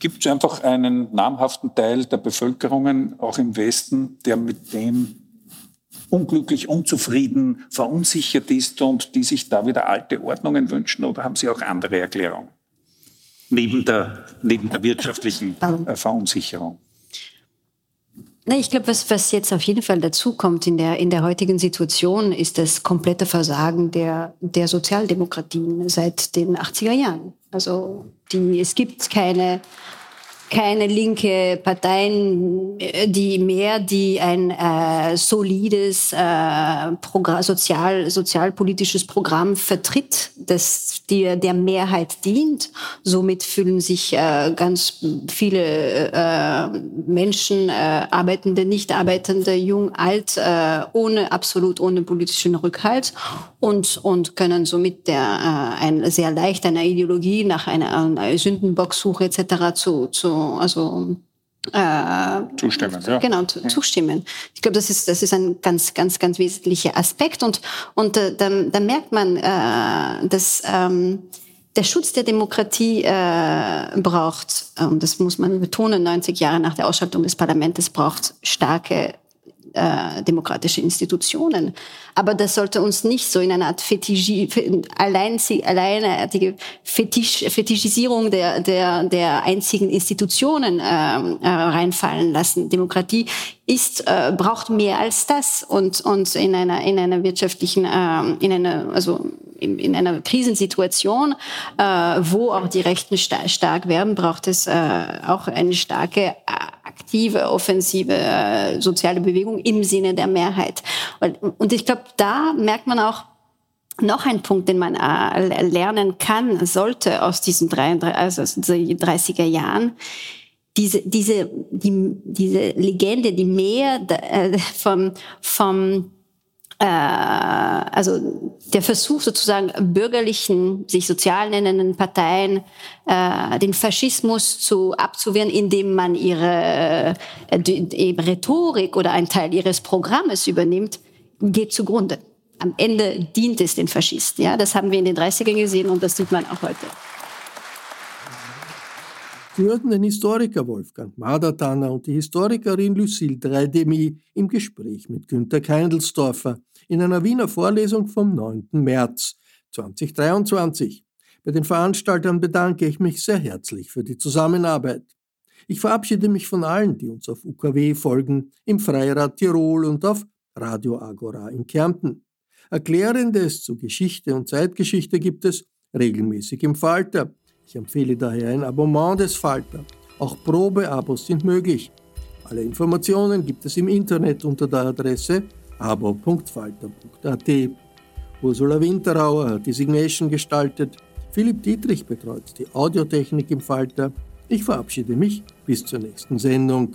[0.00, 5.16] gibt es einfach einen namhaften Teil der Bevölkerungen, auch im Westen, der mit dem
[6.10, 11.04] unglücklich, unzufrieden, verunsichert ist und die sich da wieder alte Ordnungen wünschen?
[11.04, 12.48] Oder haben Sie auch andere Erklärungen?
[13.48, 16.78] Neben der, neben der wirtschaftlichen äh, Verunsicherung.
[18.48, 22.30] Ich glaube, was, was jetzt auf jeden Fall dazukommt in der, in der heutigen Situation,
[22.30, 27.32] ist das komplette Versagen der, der Sozialdemokratien seit den 80er Jahren.
[27.50, 29.60] Also die, es gibt keine
[30.50, 41.02] keine linke Parteien, die mehr, die ein äh, solides äh, sozial, sozialpolitisches Programm vertritt, das
[41.10, 42.70] der, der Mehrheit dient.
[43.02, 46.68] Somit fühlen sich äh, ganz viele äh,
[47.06, 53.12] Menschen, äh, Arbeitende, Nicht-Arbeitende, jung, alt, äh, ohne absolut ohne politischen Rückhalt
[53.66, 59.24] und und können somit der äh, ein sehr leicht einer Ideologie nach einer, einer Sündenbocksuche
[59.24, 59.74] etc.
[59.74, 61.16] zu, zu also
[61.72, 63.18] äh, zustimmen, ja.
[63.18, 64.24] Genau, zustimmen.
[64.54, 67.60] Ich glaube, das ist, das ist ein ganz, ganz, ganz wesentlicher Aspekt und,
[67.94, 71.24] und äh, da, da merkt man, äh, dass ähm,
[71.74, 76.86] der Schutz der Demokratie äh, braucht, und das muss man betonen, 90 Jahre nach der
[76.86, 79.14] Ausschaltung des Parlaments braucht starke
[79.76, 81.74] äh, demokratische Institutionen.
[82.14, 84.48] Aber das sollte uns nicht so in eine Art Fetischi
[84.96, 92.70] allein, alleineartige Fetisch, Fetischisierung der, der, der einzigen Institutionen äh, äh, reinfallen lassen.
[92.70, 93.26] Demokratie
[93.66, 98.52] ist, äh, braucht mehr als das und, und in einer, in einer wirtschaftlichen, äh, in
[98.52, 99.26] einer, also
[99.58, 101.34] in, in einer Krisensituation,
[101.76, 104.72] äh, wo auch die Rechten sta stark werden, braucht es äh,
[105.26, 106.36] auch eine starke
[106.98, 110.82] aktive, offensive äh, soziale Bewegung im Sinne der Mehrheit.
[111.20, 113.24] Und, und ich glaube, da merkt man auch,
[114.00, 119.44] noch ein Punkt, den man äh, lernen kann, sollte aus diesen 33, also aus 30er
[119.44, 119.92] Jahren,
[120.76, 126.10] diese, diese, die, diese Legende, die mehr äh, vom, vom
[126.78, 132.62] also der Versuch sozusagen bürgerlichen, sich sozial nennenden Parteien
[133.06, 137.14] äh, den Faschismus zu abzuwehren, indem man ihre
[137.48, 141.00] äh, die, Rhetorik oder einen Teil ihres Programmes übernimmt,
[141.40, 142.18] geht zugrunde.
[142.58, 144.44] Am Ende dient es den Faschisten.
[144.44, 146.86] Ja, das haben wir in den 30ern gesehen und das sieht man auch heute.
[149.56, 155.62] Sie hörten den Historiker Wolfgang Madertanner und die Historikerin Lucille Dreidemi im Gespräch mit Günter
[155.62, 158.68] Keindelsdorfer in einer Wiener Vorlesung vom 9.
[158.72, 159.38] März
[159.70, 161.02] 2023.
[161.42, 165.04] Bei den Veranstaltern bedanke ich mich sehr herzlich für die Zusammenarbeit.
[165.68, 170.26] Ich verabschiede mich von allen, die uns auf UKW folgen, im Freirad Tirol und auf
[170.54, 172.26] Radio Agora in Kärnten.
[172.68, 175.64] Erklärendes zu Geschichte und Zeitgeschichte gibt es
[175.98, 177.32] regelmäßig im Falter.
[177.68, 179.84] Ich empfehle daher ein Abonnement des Falter.
[180.20, 181.90] Auch Probeabos sind möglich.
[182.44, 185.42] Alle Informationen gibt es im Internet unter der Adresse
[185.80, 187.50] abo.falter.at.
[188.40, 190.96] Ursula Winterauer hat die Signation gestaltet.
[191.32, 194.12] Philipp Dietrich betreut die Audiotechnik im Falter.
[194.48, 196.94] Ich verabschiede mich bis zur nächsten Sendung.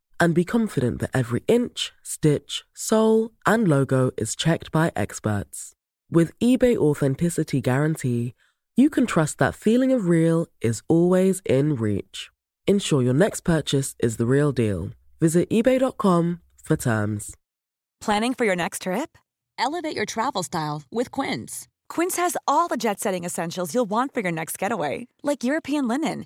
[0.21, 5.73] and be confident that every inch, stitch, sole, and logo is checked by experts.
[6.11, 8.35] With eBay Authenticity Guarantee,
[8.77, 12.29] you can trust that feeling of real is always in reach.
[12.67, 14.91] Ensure your next purchase is the real deal.
[15.19, 17.35] Visit eBay.com for terms.
[17.99, 19.17] Planning for your next trip?
[19.57, 21.67] Elevate your travel style with Quince.
[21.89, 25.87] Quince has all the jet setting essentials you'll want for your next getaway, like European
[25.87, 26.25] linen